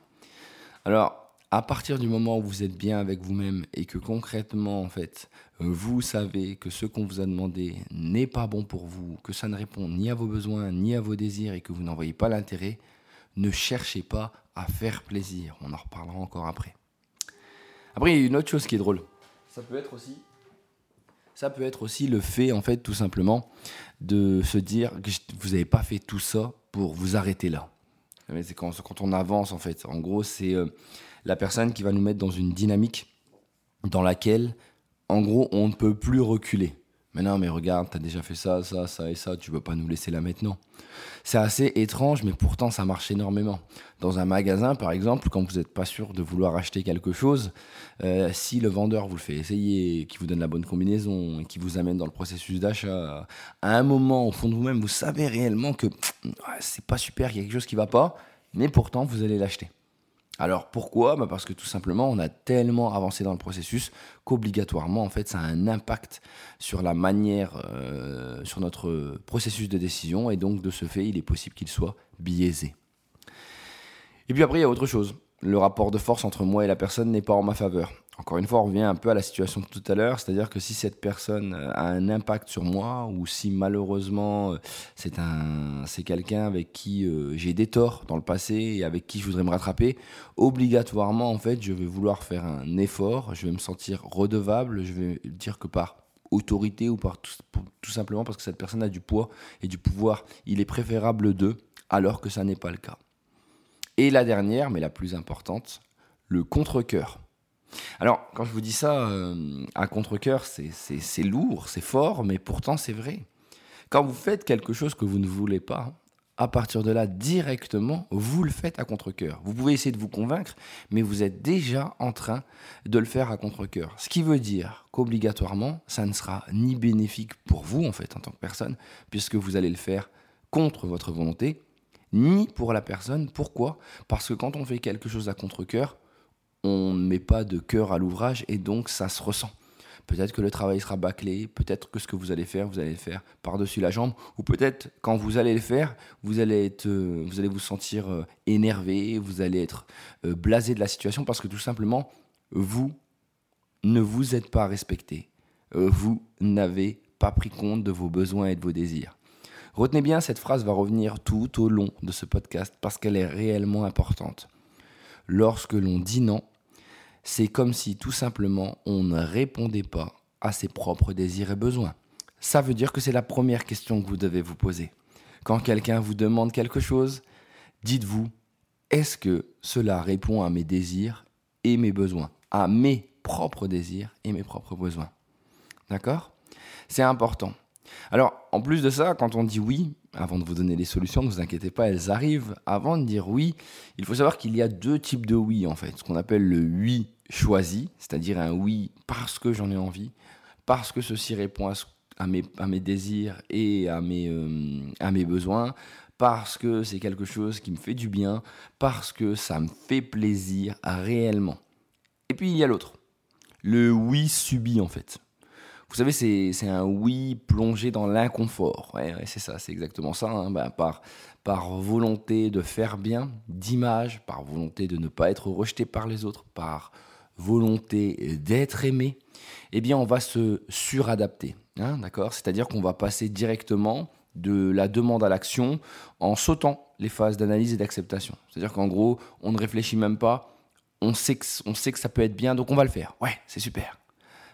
Alors, 0.85 1.35
à 1.51 1.61
partir 1.61 1.99
du 1.99 2.07
moment 2.07 2.39
où 2.39 2.41
vous 2.41 2.63
êtes 2.63 2.75
bien 2.75 2.97
avec 2.97 3.21
vous-même 3.21 3.63
et 3.75 3.85
que 3.85 3.99
concrètement, 3.99 4.81
en 4.81 4.89
fait, 4.89 5.29
vous 5.59 6.01
savez 6.01 6.55
que 6.55 6.71
ce 6.71 6.87
qu'on 6.87 7.05
vous 7.05 7.19
a 7.19 7.27
demandé 7.27 7.75
n'est 7.91 8.25
pas 8.25 8.47
bon 8.47 8.63
pour 8.63 8.87
vous, 8.87 9.17
que 9.23 9.33
ça 9.33 9.47
ne 9.47 9.55
répond 9.55 9.87
ni 9.87 10.09
à 10.09 10.15
vos 10.15 10.25
besoins 10.25 10.71
ni 10.71 10.95
à 10.95 11.01
vos 11.01 11.15
désirs 11.15 11.53
et 11.53 11.61
que 11.61 11.73
vous 11.73 11.83
n'en 11.83 11.93
voyez 11.93 12.13
pas 12.13 12.27
l'intérêt, 12.27 12.79
ne 13.35 13.51
cherchez 13.51 14.01
pas 14.01 14.33
à 14.55 14.65
faire 14.65 15.03
plaisir. 15.03 15.57
On 15.61 15.73
en 15.73 15.77
reparlera 15.77 16.17
encore 16.17 16.47
après. 16.47 16.73
Après, 17.93 18.15
il 18.15 18.19
y 18.19 18.23
a 18.23 18.25
une 18.25 18.35
autre 18.35 18.49
chose 18.49 18.65
qui 18.65 18.73
est 18.73 18.79
drôle. 18.79 19.03
Ça 19.47 19.61
peut 19.61 19.77
être 19.77 19.93
aussi, 19.93 20.17
ça 21.37 21.51
peut 21.51 21.61
être 21.61 21.83
aussi 21.83 22.07
le 22.07 22.19
fait, 22.19 22.51
en 22.51 22.63
fait, 22.63 22.77
tout 22.77 22.95
simplement, 22.95 23.51
de 24.01 24.41
se 24.41 24.57
dire 24.57 24.91
que 25.03 25.11
vous 25.39 25.49
n'avez 25.49 25.65
pas 25.65 25.83
fait 25.83 25.99
tout 25.99 26.17
ça 26.17 26.51
pour 26.71 26.95
vous 26.95 27.15
arrêter 27.15 27.49
là. 27.49 27.69
C'est 28.41 28.55
quand, 28.55 29.01
on 29.01 29.13
avance, 29.13 29.51
en 29.51 29.59
fait. 29.59 29.85
En 29.85 29.99
gros, 29.99 30.23
c'est 30.23 30.55
euh, 30.55 30.65
la 31.25 31.35
personne 31.35 31.73
qui 31.73 31.83
va 31.83 31.91
nous 31.91 32.01
mettre 32.01 32.17
dans 32.17 32.31
une 32.31 32.53
dynamique 32.53 33.13
dans 33.83 34.01
laquelle, 34.01 34.55
en 35.09 35.21
gros, 35.21 35.47
on 35.51 35.67
ne 35.67 35.73
peut 35.75 35.93
plus 35.93 36.21
reculer. 36.21 36.73
Mais 37.17 37.23
non, 37.23 37.39
mais 37.39 37.49
regarde, 37.49 37.89
tu 37.89 37.97
as 37.97 37.99
déjà 37.99 38.21
fait 38.21 38.35
ça, 38.35 38.61
ça, 38.61 38.85
ça 38.85 39.09
et 39.09 39.15
ça, 39.15 39.35
tu 39.35 39.49
veux 39.49 39.59
pas 39.59 39.73
nous 39.73 39.87
laisser 39.87 40.11
là 40.11 40.21
maintenant. 40.21 40.55
C'est 41.23 41.39
assez 41.39 41.71
étrange, 41.73 42.21
mais 42.21 42.31
pourtant 42.31 42.69
ça 42.69 42.85
marche 42.85 43.09
énormément. 43.09 43.57
Dans 43.99 44.19
un 44.19 44.25
magasin, 44.25 44.75
par 44.75 44.91
exemple, 44.91 45.27
quand 45.29 45.41
vous 45.41 45.57
n'êtes 45.57 45.73
pas 45.73 45.83
sûr 45.83 46.13
de 46.13 46.21
vouloir 46.21 46.55
acheter 46.55 46.83
quelque 46.83 47.13
chose, 47.13 47.53
euh, 48.03 48.29
si 48.33 48.59
le 48.59 48.69
vendeur 48.69 49.07
vous 49.07 49.15
le 49.15 49.19
fait 49.19 49.33
essayer, 49.33 50.05
qui 50.05 50.19
vous 50.19 50.27
donne 50.27 50.41
la 50.41 50.47
bonne 50.47 50.63
combinaison, 50.63 51.43
qui 51.43 51.57
vous 51.57 51.79
amène 51.79 51.97
dans 51.97 52.05
le 52.05 52.11
processus 52.11 52.59
d'achat, 52.59 53.25
à 53.63 53.77
un 53.79 53.83
moment, 53.83 54.27
au 54.27 54.31
fond 54.31 54.47
de 54.47 54.53
vous-même, 54.53 54.79
vous 54.79 54.87
savez 54.87 55.25
réellement 55.27 55.73
que 55.73 55.87
c'est 56.59 56.85
pas 56.85 56.99
super, 56.99 57.31
il 57.31 57.37
y 57.37 57.39
a 57.39 57.41
quelque 57.41 57.53
chose 57.53 57.65
qui 57.65 57.75
va 57.75 57.87
pas, 57.87 58.15
mais 58.53 58.69
pourtant 58.69 59.05
vous 59.05 59.23
allez 59.23 59.39
l'acheter. 59.39 59.71
Alors 60.39 60.69
pourquoi? 60.69 61.15
Bah 61.15 61.27
Parce 61.27 61.45
que 61.45 61.53
tout 61.53 61.65
simplement, 61.65 62.09
on 62.09 62.19
a 62.19 62.29
tellement 62.29 62.93
avancé 62.93 63.23
dans 63.23 63.31
le 63.31 63.37
processus 63.37 63.91
qu'obligatoirement, 64.23 65.03
en 65.03 65.09
fait, 65.09 65.27
ça 65.27 65.39
a 65.39 65.43
un 65.43 65.67
impact 65.67 66.21
sur 66.59 66.81
la 66.81 66.93
manière, 66.93 67.63
euh, 67.65 68.43
sur 68.45 68.59
notre 68.59 69.19
processus 69.25 69.67
de 69.67 69.77
décision, 69.77 70.29
et 70.29 70.37
donc 70.37 70.61
de 70.61 70.69
ce 70.69 70.85
fait, 70.85 71.07
il 71.07 71.17
est 71.17 71.23
possible 71.23 71.55
qu'il 71.55 71.67
soit 71.67 71.95
biaisé. 72.19 72.75
Et 74.29 74.33
puis 74.33 74.43
après, 74.43 74.59
il 74.59 74.61
y 74.61 74.65
a 74.65 74.69
autre 74.69 74.85
chose. 74.85 75.15
Le 75.41 75.57
rapport 75.57 75.91
de 75.91 75.97
force 75.97 76.25
entre 76.25 76.43
moi 76.43 76.65
et 76.65 76.67
la 76.67 76.75
personne 76.75 77.11
n'est 77.11 77.21
pas 77.21 77.33
en 77.33 77.43
ma 77.43 77.53
faveur. 77.53 77.91
Encore 78.19 78.39
une 78.39 78.47
fois, 78.47 78.61
on 78.61 78.65
revient 78.65 78.81
un 78.81 78.95
peu 78.95 79.09
à 79.09 79.13
la 79.13 79.21
situation 79.21 79.61
de 79.61 79.67
tout 79.67 79.83
à 79.87 79.93
l'heure, 79.93 80.19
c'est-à-dire 80.19 80.49
que 80.49 80.59
si 80.59 80.73
cette 80.73 80.99
personne 80.99 81.53
euh, 81.53 81.71
a 81.73 81.87
un 81.87 82.09
impact 82.09 82.49
sur 82.49 82.63
moi, 82.63 83.05
ou 83.05 83.27
si 83.27 83.51
malheureusement 83.51 84.53
euh, 84.53 84.57
c'est 84.95 85.19
un, 85.19 85.85
c'est 85.85 86.01
quelqu'un 86.01 86.45
avec 86.45 86.73
qui 86.73 87.05
euh, 87.05 87.37
j'ai 87.37 87.53
des 87.53 87.67
torts 87.67 88.05
dans 88.07 88.15
le 88.15 88.23
passé 88.23 88.55
et 88.55 88.83
avec 88.83 89.05
qui 89.05 89.19
je 89.19 89.25
voudrais 89.25 89.43
me 89.43 89.51
rattraper, 89.51 89.97
obligatoirement 90.35 91.29
en 91.29 91.37
fait, 91.37 91.61
je 91.61 91.73
vais 91.73 91.85
vouloir 91.85 92.23
faire 92.23 92.43
un 92.43 92.77
effort, 92.77 93.35
je 93.35 93.45
vais 93.45 93.51
me 93.51 93.59
sentir 93.59 94.03
redevable, 94.03 94.83
je 94.83 94.93
vais 94.93 95.21
dire 95.23 95.59
que 95.59 95.67
par 95.67 95.97
autorité 96.31 96.89
ou 96.89 96.97
par 96.97 97.19
tout, 97.19 97.31
tout 97.81 97.91
simplement 97.91 98.23
parce 98.23 98.37
que 98.37 98.43
cette 98.43 98.57
personne 98.57 98.81
a 98.81 98.89
du 98.89 98.99
poids 98.99 99.29
et 99.61 99.67
du 99.67 99.77
pouvoir, 99.77 100.25
il 100.47 100.59
est 100.59 100.65
préférable 100.65 101.35
d'eux, 101.35 101.57
alors 101.89 102.19
que 102.19 102.29
ça 102.29 102.43
n'est 102.43 102.55
pas 102.55 102.71
le 102.71 102.77
cas. 102.77 102.97
Et 103.97 104.09
la 104.09 104.25
dernière, 104.25 104.71
mais 104.71 104.79
la 104.79 104.89
plus 104.89 105.15
importante, 105.15 105.81
le 106.27 106.43
contre-cœur. 106.43 107.19
Alors, 107.99 108.27
quand 108.35 108.45
je 108.45 108.51
vous 108.51 108.61
dis 108.61 108.71
ça 108.71 109.09
euh, 109.09 109.65
à 109.73 109.87
contre-coeur, 109.87 110.45
c'est 110.45 111.23
lourd, 111.23 111.67
c'est 111.67 111.81
fort, 111.81 112.23
mais 112.23 112.37
pourtant 112.37 112.77
c'est 112.77 112.93
vrai. 112.93 113.25
Quand 113.89 114.03
vous 114.03 114.13
faites 114.13 114.43
quelque 114.43 114.73
chose 114.73 114.93
que 114.93 115.05
vous 115.05 115.17
ne 115.17 115.27
voulez 115.27 115.59
pas, 115.59 115.93
à 116.37 116.47
partir 116.47 116.83
de 116.83 116.91
là, 116.91 117.07
directement, 117.07 118.07
vous 118.11 118.43
le 118.43 118.51
faites 118.51 118.77
à 118.77 118.85
contre-coeur. 118.85 119.41
Vous 119.43 119.55
pouvez 119.55 119.73
essayer 119.73 119.91
de 119.91 119.97
vous 119.97 120.07
convaincre, 120.07 120.55
mais 120.91 121.01
vous 121.01 121.23
êtes 121.23 121.41
déjà 121.41 121.95
en 121.97 122.11
train 122.11 122.43
de 122.85 122.99
le 122.99 123.05
faire 123.05 123.31
à 123.31 123.37
contre-coeur. 123.37 123.95
Ce 123.97 124.07
qui 124.07 124.21
veut 124.21 124.39
dire 124.39 124.85
qu'obligatoirement, 124.91 125.81
ça 125.87 126.05
ne 126.05 126.13
sera 126.13 126.45
ni 126.53 126.75
bénéfique 126.75 127.33
pour 127.45 127.63
vous, 127.63 127.85
en 127.85 127.91
fait, 127.91 128.15
en 128.15 128.19
tant 128.19 128.29
que 128.29 128.37
personne, 128.37 128.77
puisque 129.09 129.33
vous 129.33 129.55
allez 129.55 129.69
le 129.69 129.77
faire 129.77 130.11
contre 130.51 130.85
votre 130.85 131.11
volonté, 131.11 131.63
ni 132.13 132.47
pour 132.47 132.71
la 132.71 132.81
personne. 132.81 133.31
Pourquoi? 133.31 133.79
Parce 134.07 134.27
que 134.27 134.35
quand 134.35 134.55
on 134.55 134.63
fait 134.63 134.79
quelque 134.79 135.09
chose 135.09 135.29
à 135.29 135.33
contre-coeur, 135.33 135.97
on 136.63 136.93
ne 136.93 137.05
met 137.05 137.19
pas 137.19 137.43
de 137.43 137.59
cœur 137.59 137.91
à 137.91 137.97
l'ouvrage 137.97 138.45
et 138.47 138.57
donc 138.57 138.89
ça 138.89 139.09
se 139.09 139.21
ressent. 139.21 139.51
Peut-être 140.07 140.31
que 140.31 140.41
le 140.41 140.49
travail 140.49 140.79
sera 140.79 140.95
bâclé, 140.95 141.47
peut-être 141.47 141.91
que 141.91 141.99
ce 141.99 142.07
que 142.07 142.15
vous 142.15 142.31
allez 142.31 142.45
faire, 142.45 142.69
vous 142.69 142.79
allez 142.79 142.91
le 142.91 142.95
faire 142.95 143.21
par-dessus 143.43 143.81
la 143.81 143.91
jambe, 143.91 144.13
ou 144.37 144.43
peut-être 144.43 144.89
quand 145.01 145.17
vous 145.17 145.37
allez 145.37 145.53
le 145.53 145.59
faire, 145.59 145.97
vous 146.23 146.39
allez, 146.39 146.65
être, 146.65 146.87
euh, 146.87 147.25
vous, 147.27 147.39
allez 147.39 147.49
vous 147.49 147.59
sentir 147.59 148.09
euh, 148.09 148.25
énervé, 148.45 149.19
vous 149.19 149.41
allez 149.41 149.61
être 149.61 149.85
euh, 150.25 150.33
blasé 150.33 150.73
de 150.73 150.79
la 150.79 150.87
situation 150.87 151.25
parce 151.25 151.41
que 151.41 151.49
tout 151.49 151.57
simplement, 151.57 152.09
vous 152.51 152.93
ne 153.83 153.99
vous 153.99 154.33
êtes 154.33 154.49
pas 154.49 154.67
respecté. 154.67 155.29
Vous 155.73 156.23
n'avez 156.39 157.01
pas 157.19 157.31
pris 157.31 157.49
compte 157.49 157.83
de 157.83 157.91
vos 157.91 158.09
besoins 158.09 158.47
et 158.47 158.55
de 158.55 158.61
vos 158.61 158.71
désirs. 158.71 159.17
Retenez 159.73 160.01
bien, 160.01 160.21
cette 160.21 160.39
phrase 160.39 160.63
va 160.63 160.71
revenir 160.71 161.19
tout 161.19 161.61
au 161.61 161.67
long 161.67 161.89
de 162.01 162.13
ce 162.13 162.25
podcast 162.25 162.73
parce 162.79 162.97
qu'elle 162.97 163.17
est 163.17 163.27
réellement 163.27 163.83
importante. 163.83 164.47
Lorsque 165.27 165.73
l'on 165.73 165.99
dit 165.99 166.21
non, 166.21 166.41
c'est 167.23 167.47
comme 167.47 167.73
si 167.73 167.97
tout 167.97 168.11
simplement 168.11 168.77
on 168.85 169.03
ne 169.03 169.19
répondait 169.19 169.83
pas 169.83 170.15
à 170.39 170.51
ses 170.51 170.69
propres 170.69 171.13
désirs 171.13 171.51
et 171.51 171.55
besoins. 171.55 171.93
Ça 172.39 172.61
veut 172.61 172.73
dire 172.73 172.91
que 172.91 173.01
c'est 173.01 173.11
la 173.11 173.21
première 173.21 173.65
question 173.65 174.01
que 174.01 174.07
vous 174.07 174.17
devez 174.17 174.41
vous 174.41 174.55
poser. 174.55 174.91
Quand 175.43 175.59
quelqu'un 175.59 175.99
vous 175.99 176.13
demande 176.13 176.51
quelque 176.51 176.79
chose, 176.79 177.21
dites-vous, 177.83 178.29
est-ce 178.89 179.17
que 179.17 179.45
cela 179.61 180.01
répond 180.01 180.43
à 180.43 180.49
mes 180.49 180.63
désirs 180.63 181.25
et 181.63 181.75
mes 181.77 181.91
besoins, 181.91 182.31
à 182.51 182.67
mes 182.67 183.09
propres 183.23 183.67
désirs 183.67 184.15
et 184.23 184.31
mes 184.31 184.43
propres 184.43 184.75
besoins? 184.75 185.09
D'accord? 185.89 186.31
C'est 186.87 187.03
important. 187.03 187.53
Alors, 188.11 188.47
en 188.51 188.61
plus 188.61 188.81
de 188.81 188.89
ça, 188.89 189.15
quand 189.15 189.35
on 189.35 189.43
dit 189.43 189.59
oui, 189.59 189.93
avant 190.17 190.39
de 190.39 190.43
vous 190.43 190.55
donner 190.55 190.75
les 190.75 190.85
solutions, 190.85 191.21
ne 191.21 191.27
vous 191.29 191.39
inquiétez 191.39 191.71
pas, 191.71 191.87
elles 191.87 192.11
arrivent. 192.11 192.55
Avant 192.65 192.97
de 192.97 193.05
dire 193.05 193.29
oui, 193.29 193.55
il 193.97 194.05
faut 194.05 194.15
savoir 194.15 194.37
qu'il 194.37 194.55
y 194.55 194.61
a 194.61 194.67
deux 194.67 194.99
types 194.99 195.25
de 195.25 195.35
oui, 195.35 195.67
en 195.67 195.75
fait. 195.75 195.97
Ce 195.97 196.03
qu'on 196.03 196.15
appelle 196.15 196.43
le 196.43 196.59
oui 196.59 197.07
choisi, 197.29 197.89
c'est-à-dire 197.97 198.39
un 198.39 198.51
oui 198.51 198.91
parce 199.05 199.39
que 199.39 199.53
j'en 199.53 199.69
ai 199.71 199.77
envie, 199.77 200.11
parce 200.65 200.91
que 200.91 201.01
ceci 201.01 201.35
répond 201.35 201.71
à, 202.17 202.27
mes, 202.27 202.79
désirs 202.79 203.41
et 203.49 203.89
à 203.89 204.01
mes, 204.01 204.27
euh, 204.27 204.81
à 204.99 205.11
mes 205.11 205.25
besoins, 205.25 205.75
parce 206.17 206.57
que 206.57 206.83
c'est 206.83 206.99
quelque 206.99 207.25
chose 207.25 207.59
qui 207.59 207.71
me 207.71 207.77
fait 207.77 207.93
du 207.93 208.09
bien, 208.09 208.41
parce 208.79 209.13
que 209.13 209.35
ça 209.35 209.59
me 209.59 209.67
fait 209.67 210.01
plaisir 210.01 210.75
réellement. 210.83 211.57
Et 212.29 212.33
puis 212.33 212.49
il 212.49 212.57
y 212.57 212.63
a 212.63 212.67
l'autre, 212.67 212.93
le 213.61 213.91
oui 213.91 214.27
subi 214.27 214.81
en 214.81 214.87
fait. 214.87 215.19
Vous 215.89 215.95
savez, 215.95 216.11
c'est 216.11 216.67
un 216.67 216.83
oui 216.83 217.35
plongé 217.35 217.91
dans 217.91 218.07
l'inconfort. 218.07 218.91
Ouais, 218.93 219.15
c'est 219.25 219.39
ça, 219.39 219.57
c'est 219.57 219.71
exactement 219.71 220.13
ça. 220.13 220.29
Hein. 220.29 220.51
Bah, 220.51 220.69
par, 220.69 221.71
volonté 221.79 222.49
de 222.49 222.61
faire 222.61 222.97
bien, 222.97 223.31
d'image, 223.47 224.21
par 224.25 224.43
volonté 224.43 224.87
de 224.87 224.97
ne 224.97 225.07
pas 225.07 225.31
être 225.31 225.47
rejeté 225.47 225.85
par 225.85 226.07
les 226.07 226.25
autres, 226.25 226.43
par 226.53 226.91
volonté 227.37 228.37
d'être 228.37 228.83
aimé, 228.83 229.17
eh 229.71 229.79
bien, 229.79 229.97
on 229.97 230.03
va 230.03 230.19
se 230.19 230.61
suradapter. 230.67 231.55
Hein, 231.79 231.99
d'accord? 231.99 232.33
C'est-à-dire 232.33 232.67
qu'on 232.67 232.81
va 232.81 232.93
passer 232.93 233.29
directement 233.29 234.09
de 234.35 234.69
la 234.69 234.87
demande 234.87 235.23
à 235.23 235.29
l'action 235.29 235.79
en 236.19 236.35
sautant 236.35 236.93
les 236.99 237.09
phases 237.09 237.37
d'analyse 237.37 237.73
et 237.73 237.77
d'acceptation. 237.77 238.35
C'est-à-dire 238.49 238.73
qu'en 238.73 238.87
gros, 238.87 239.19
on 239.41 239.51
ne 239.51 239.57
réfléchit 239.57 239.95
même 239.95 240.17
pas, 240.17 240.53
on 241.01 241.13
sait, 241.13 241.35
que, 241.35 241.45
on 241.65 241.75
sait 241.75 241.91
que 241.91 241.99
ça 241.99 242.09
peut 242.09 242.23
être 242.23 242.35
bien, 242.35 242.55
donc 242.55 242.71
on 242.71 242.75
va 242.75 242.83
le 242.83 242.89
faire. 242.89 243.15
Ouais, 243.21 243.37
c'est 243.47 243.59
super. 243.59 243.97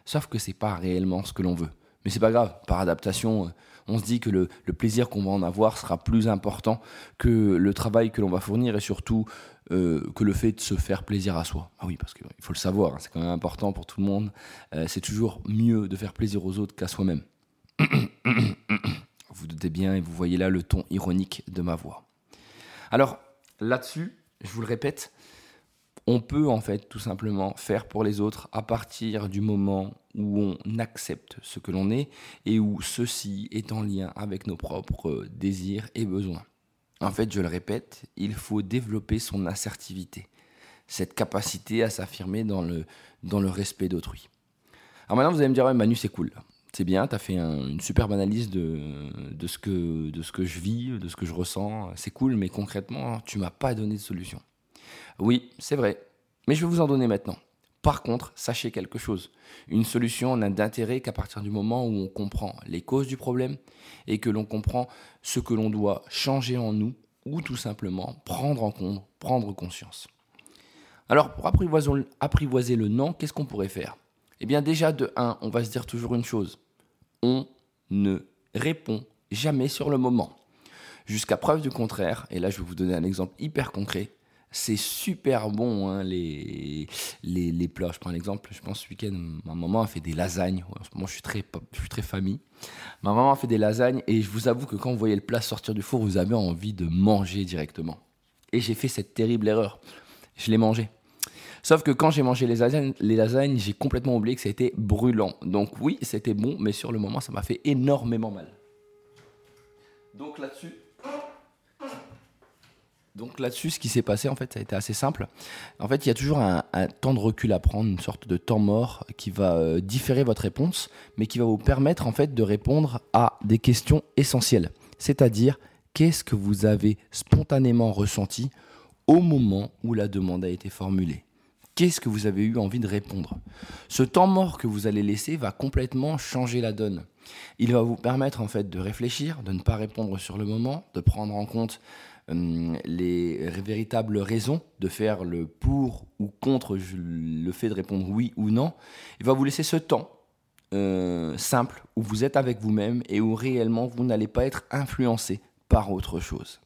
Sauf 0.06 0.28
que 0.28 0.38
c'est 0.38 0.54
pas 0.54 0.76
réellement 0.76 1.24
ce 1.24 1.34
que 1.34 1.42
l'on 1.42 1.56
veut. 1.56 1.70
Mais 2.04 2.12
c'est 2.12 2.20
pas 2.20 2.32
grave, 2.32 2.54
par 2.68 2.80
adaptation, 2.80 3.46
euh, 3.46 3.50
on 3.88 3.98
se 3.98 4.04
dit 4.04 4.20
que 4.20 4.30
le, 4.30 4.48
plaisir 4.78 5.10
qu'on 5.10 5.24
va 5.24 5.32
en 5.32 5.44
avoir 5.44 5.78
sera 5.78 5.98
plus 5.98 6.28
important 6.28 6.82
que 7.18 7.30
le 7.30 7.74
travail 7.74 8.12
que 8.12 8.22
l'on 8.22 8.30
va 8.30 8.40
fournir 8.40 8.76
et 8.76 8.80
surtout 8.80 9.26
euh, 9.72 10.04
que 10.16 10.24
le 10.24 10.34
fait 10.34 10.52
de 10.54 10.62
se 10.62 10.76
faire 10.76 11.04
plaisir 11.04 11.38
à 11.38 11.44
soi. 11.44 11.72
Ah 11.80 11.86
oui, 11.88 11.98
parce 11.98 12.14
qu'il 12.14 12.26
faut 12.42 12.54
le 12.54 12.58
savoir, 12.58 12.94
hein, 12.94 12.98
c'est 13.00 13.12
quand 13.12 13.22
même 13.22 13.30
important 13.30 13.72
pour 13.72 13.86
tout 13.86 14.02
le 14.02 14.06
monde. 14.06 14.32
Euh, 14.76 14.86
c'est 14.88 15.02
toujours 15.02 15.42
mieux 15.48 15.88
de 15.88 15.96
faire 15.96 16.14
plaisir 16.14 16.46
aux 16.46 16.60
autres 16.60 16.76
qu'à 16.76 16.88
soi-même. 16.88 17.24
vous 19.34 19.48
doutez 19.48 19.70
bien 19.70 19.96
et 19.96 20.02
vous 20.02 20.14
voyez 20.14 20.38
là 20.38 20.50
le 20.50 20.64
ton 20.64 20.84
ironique 20.90 21.44
de 21.52 21.62
ma 21.62 21.76
voix. 21.76 22.06
Alors 22.92 23.20
là-dessus, 23.60 24.18
je 24.44 24.50
vous 24.52 24.62
le 24.62 24.68
répète, 24.68 25.12
on 26.08 26.20
peut 26.20 26.50
en 26.50 26.60
fait 26.60 26.90
tout 26.90 27.00
simplement 27.00 27.54
faire 27.56 27.88
pour 27.88 28.04
les 28.04 28.20
autres 28.20 28.50
à 28.52 28.62
partir 28.62 29.30
du 29.30 29.42
moment 29.42 29.94
où 30.16 30.40
on 30.40 30.80
accepte 30.80 31.38
ce 31.42 31.60
que 31.60 31.72
l'on 31.72 31.90
est 31.92 32.10
et 32.46 32.60
où 32.60 32.82
ceci 32.82 33.48
est 33.52 33.72
en 33.72 33.82
lien 33.82 34.12
avec 34.16 34.48
nos 34.48 34.58
propres 34.58 35.26
désirs 35.32 35.88
et 35.96 36.06
besoins. 36.06 36.44
En 37.02 37.12
fait, 37.12 37.32
je 37.32 37.42
le 37.42 37.48
répète, 37.48 38.04
il 38.16 38.34
faut 38.34 38.62
développer 38.62 39.20
son 39.20 39.46
assertivité, 39.46 40.28
cette 40.88 41.14
capacité 41.14 41.84
à 41.84 41.90
s'affirmer 41.90 42.44
dans 42.44 42.62
le, 42.62 42.86
dans 43.24 43.42
le 43.42 43.50
respect 43.50 43.90
d'autrui. 43.90 44.30
Alors 45.08 45.18
maintenant, 45.18 45.32
vous 45.32 45.40
allez 45.40 45.50
me 45.50 45.54
dire, 45.54 45.74
Manu, 45.74 45.96
c'est 45.96 46.10
cool. 46.10 46.32
C'est 46.72 46.86
bien, 46.86 47.08
tu 47.08 47.16
as 47.16 47.20
fait 47.20 47.36
une 47.36 47.80
superbe 47.82 48.14
analyse 48.14 48.50
de, 48.50 48.80
de, 49.32 49.48
ce 49.48 49.58
que, 49.58 50.10
de 50.10 50.22
ce 50.22 50.32
que 50.32 50.44
je 50.44 50.60
vis, 50.60 50.98
de 50.98 51.08
ce 51.08 51.16
que 51.16 51.26
je 51.26 51.34
ressens. 51.34 51.92
C'est 51.96 52.12
cool, 52.12 52.36
mais 52.36 52.50
concrètement, 52.50 53.20
tu 53.22 53.38
m'as 53.38 53.52
pas 53.52 53.76
donné 53.76 53.96
de 53.96 54.02
solution. 54.02 54.42
Oui, 55.20 55.52
c'est 55.60 55.76
vrai, 55.76 56.02
mais 56.48 56.56
je 56.56 56.66
vais 56.66 56.72
vous 56.72 56.82
en 56.82 56.88
donner 56.88 57.08
maintenant. 57.08 57.38
Par 57.82 58.02
contre, 58.02 58.32
sachez 58.36 58.72
quelque 58.72 58.98
chose. 58.98 59.32
Une 59.68 59.84
solution 59.84 60.38
n'a 60.38 60.50
d'intérêt 60.50 61.02
qu'à 61.02 61.12
partir 61.12 61.42
du 61.42 61.50
moment 61.50 61.86
où 61.86 61.92
on 61.92 62.08
comprend 62.08 62.56
les 62.66 62.82
causes 62.82 63.08
du 63.08 63.18
problème 63.18 63.58
et 64.08 64.20
que 64.20 64.30
l'on 64.30 64.46
comprend 64.46 64.88
ce 65.22 65.42
que 65.42 65.54
l'on 65.54 65.70
doit 65.70 66.04
changer 66.10 66.58
en 66.58 66.72
nous 66.72 66.94
ou 67.26 67.42
tout 67.42 67.58
simplement 67.58 68.22
prendre 68.26 68.64
en 68.64 68.72
compte, 68.72 69.04
prendre 69.20 69.54
conscience. 69.54 70.08
Alors, 71.10 71.34
pour 71.36 71.46
apprivoiser, 71.46 72.76
le 72.78 72.88
non, 72.88 73.12
qu'est-ce 73.12 73.34
qu'on 73.34 73.46
pourrait 73.46 73.68
faire? 73.68 73.98
Eh 74.40 74.46
bien, 74.46 74.62
déjà, 74.62 74.94
de 74.94 75.12
1, 75.18 75.40
on 75.42 75.50
va 75.50 75.66
se 75.66 75.70
dire 75.70 75.86
toujours 75.86 76.16
une 76.16 76.24
chose. 76.24 76.60
On 77.22 77.48
ne 77.90 78.26
répond 78.56 79.06
jamais 79.30 79.68
sur 79.68 79.90
le 79.90 79.98
moment. 79.98 80.38
Jusqu'à 81.06 81.36
preuve 81.36 81.62
du 81.62 81.70
contraire, 81.70 82.28
et 82.30 82.40
là 82.40 82.50
je 82.50 82.60
vais 82.60 82.64
vous 82.64 82.76
donner 82.76 82.94
un 82.94 83.04
exemple 83.04 83.34
hyper 83.38 83.74
concret, 83.74 84.10
c'est 84.54 84.78
super 84.78 85.50
bon, 85.50 85.90
hein, 85.90 86.04
les, 86.04 86.88
les, 87.24 87.68
plats. 87.68 87.92
Je 87.92 88.00
prends 88.00 88.12
un 88.12 88.14
exemple, 88.14 88.50
je 88.54 88.62
pense 88.62 88.82
ce 88.82 88.90
week-end, 88.90 89.12
ma 89.44 89.56
maman 89.56 89.82
a 89.82 89.88
fait 89.88 90.00
des 90.00 90.14
lasagnes. 90.14 90.64
En 90.80 90.84
ce 90.84 90.90
moment, 90.94 91.08
je 91.08 91.14
suis, 91.14 91.22
très, 91.22 91.44
je 91.74 91.80
suis 91.80 91.90
très 91.90 92.04
famille. 92.04 92.40
Ma 93.02 93.14
maman 93.14 93.32
a 93.32 93.36
fait 93.36 93.48
des 93.48 93.58
lasagnes 93.58 94.04
et 94.08 94.22
je 94.22 94.30
vous 94.30 94.48
avoue 94.48 94.68
que 94.68 94.76
quand 94.76 94.92
vous 94.92 94.98
voyez 94.98 95.16
le 95.16 95.22
plat 95.22 95.42
sortir 95.42 95.74
du 95.74 95.82
four, 95.82 96.02
vous 96.02 96.18
avez 96.18 96.36
envie 96.36 96.74
de 96.74 96.86
manger 96.86 97.46
directement. 97.46 97.98
Et 98.52 98.62
j'ai 98.62 98.76
fait 98.76 98.88
cette 98.88 99.16
terrible 99.16 99.48
erreur. 99.48 99.80
Je 100.36 100.52
l'ai 100.52 100.58
mangé. 100.58 100.90
Sauf 101.64 101.82
que 101.82 101.92
quand 101.92 102.12
j'ai 102.12 102.22
mangé 102.22 102.46
les 102.46 102.58
lasagnes, 102.58 102.94
les 103.00 103.16
lasagnes 103.16 103.58
j'ai 103.58 103.74
complètement 103.74 104.16
oublié 104.18 104.36
que 104.36 104.48
été 104.48 104.74
brûlant. 104.78 105.34
Donc 105.42 105.80
oui, 105.82 105.98
c'était 106.04 106.36
bon, 106.36 106.58
mais 106.60 106.74
sur 106.74 106.92
le 106.92 107.00
moment, 107.00 107.22
ça 107.22 107.32
m'a 107.32 107.42
fait 107.42 107.62
énormément 107.64 108.30
mal. 108.30 108.54
Donc 110.14 110.38
là-dessus, 110.38 110.76
donc 113.16 113.40
là-dessus, 113.40 113.70
ce 113.70 113.80
qui 113.80 113.90
s'est 113.90 114.02
passé, 114.02 114.28
en 114.28 114.36
fait, 114.36 114.54
ça 114.54 114.60
a 114.60 114.64
été 114.64 114.76
assez 114.76 114.94
simple. 114.94 115.28
En 115.80 115.88
fait, 115.88 116.06
il 116.06 116.10
y 116.10 116.12
a 116.12 116.16
toujours 116.16 116.40
un, 116.40 116.64
temps 117.00 117.14
de 117.14 117.20
recul 117.20 117.54
à 117.54 117.60
prendre, 117.60 117.88
une 117.90 118.00
sorte 118.00 118.28
de 118.28 118.38
temps 118.38 118.58
mort 118.58 119.06
qui 119.18 119.30
va 119.30 119.54
euh, 119.56 119.80
différer 119.82 120.24
votre 120.24 120.42
réponse, 120.42 120.90
mais 121.18 121.28
qui 121.28 121.38
va 121.38 121.46
vous 121.46 121.60
permettre, 121.60 122.08
en 122.08 122.12
fait, 122.12 122.34
de 122.34 122.42
répondre 122.42 123.02
à 123.14 123.38
des 123.44 123.60
questions 123.60 124.04
essentielles. 124.18 124.72
C'est-à-dire, 124.98 125.60
qu'est-ce 125.94 126.24
que 126.24 126.36
vous 126.36 126.66
avez 126.66 126.98
spontanément 127.12 127.92
ressenti 127.92 128.50
au 129.06 129.20
moment 129.20 129.72
où 129.84 129.94
la 129.94 130.08
demande 130.08 130.44
a 130.44 130.50
été 130.50 130.70
formulée? 130.70 131.24
Qu'est-ce 131.76 132.02
que 132.02 132.10
vous 132.10 132.26
avez 132.26 132.44
eu 132.44 132.58
envie 132.58 132.80
de 132.80 132.88
répondre? 132.88 133.38
Ce 133.90 134.04
temps 134.04 134.28
mort 134.28 134.58
que 134.58 134.68
vous 134.68 134.86
allez 134.86 135.04
laisser 135.04 135.38
va 135.38 135.52
complètement 135.52 136.18
changer 136.18 136.62
la 136.62 136.72
donne. 136.72 137.04
Il 137.58 137.74
va 137.74 137.82
vous 137.82 137.96
permettre 137.96 138.42
en 138.42 138.48
fait 138.48 138.70
de 138.70 138.80
réfléchir, 138.80 139.42
de 139.44 139.54
ne 139.54 139.62
pas 139.62 139.76
répondre 139.76 140.20
sur 140.20 140.38
le 140.38 140.46
moment, 140.46 140.86
de 140.94 141.02
prendre 141.02 141.34
en 141.34 141.46
compte 141.46 141.80
les 142.30 143.50
véritables 143.64 144.18
raisons 144.18 144.62
de 144.80 144.88
faire 144.88 145.24
le 145.24 145.46
pour 145.46 146.06
ou 146.20 146.28
contre 146.28 146.78
le 146.96 147.52
fait 147.52 147.70
de 147.70 147.74
répondre 147.74 148.08
oui 148.10 148.34
ou 148.38 148.50
non, 148.50 148.74
il 149.20 149.26
va 149.26 149.34
vous 149.34 149.44
laisser 149.44 149.64
ce 149.64 149.78
temps 149.78 150.10
euh, 150.74 151.38
simple 151.38 151.84
où 151.96 152.02
vous 152.02 152.24
êtes 152.24 152.36
avec 152.36 152.60
vous-même 152.60 153.04
et 153.08 153.22
où 153.22 153.36
réellement 153.36 153.86
vous 153.86 154.04
n'allez 154.04 154.28
pas 154.28 154.46
être 154.46 154.64
influencé 154.72 155.42
par 155.70 155.92
autre 155.92 156.20
chose. 156.20 156.62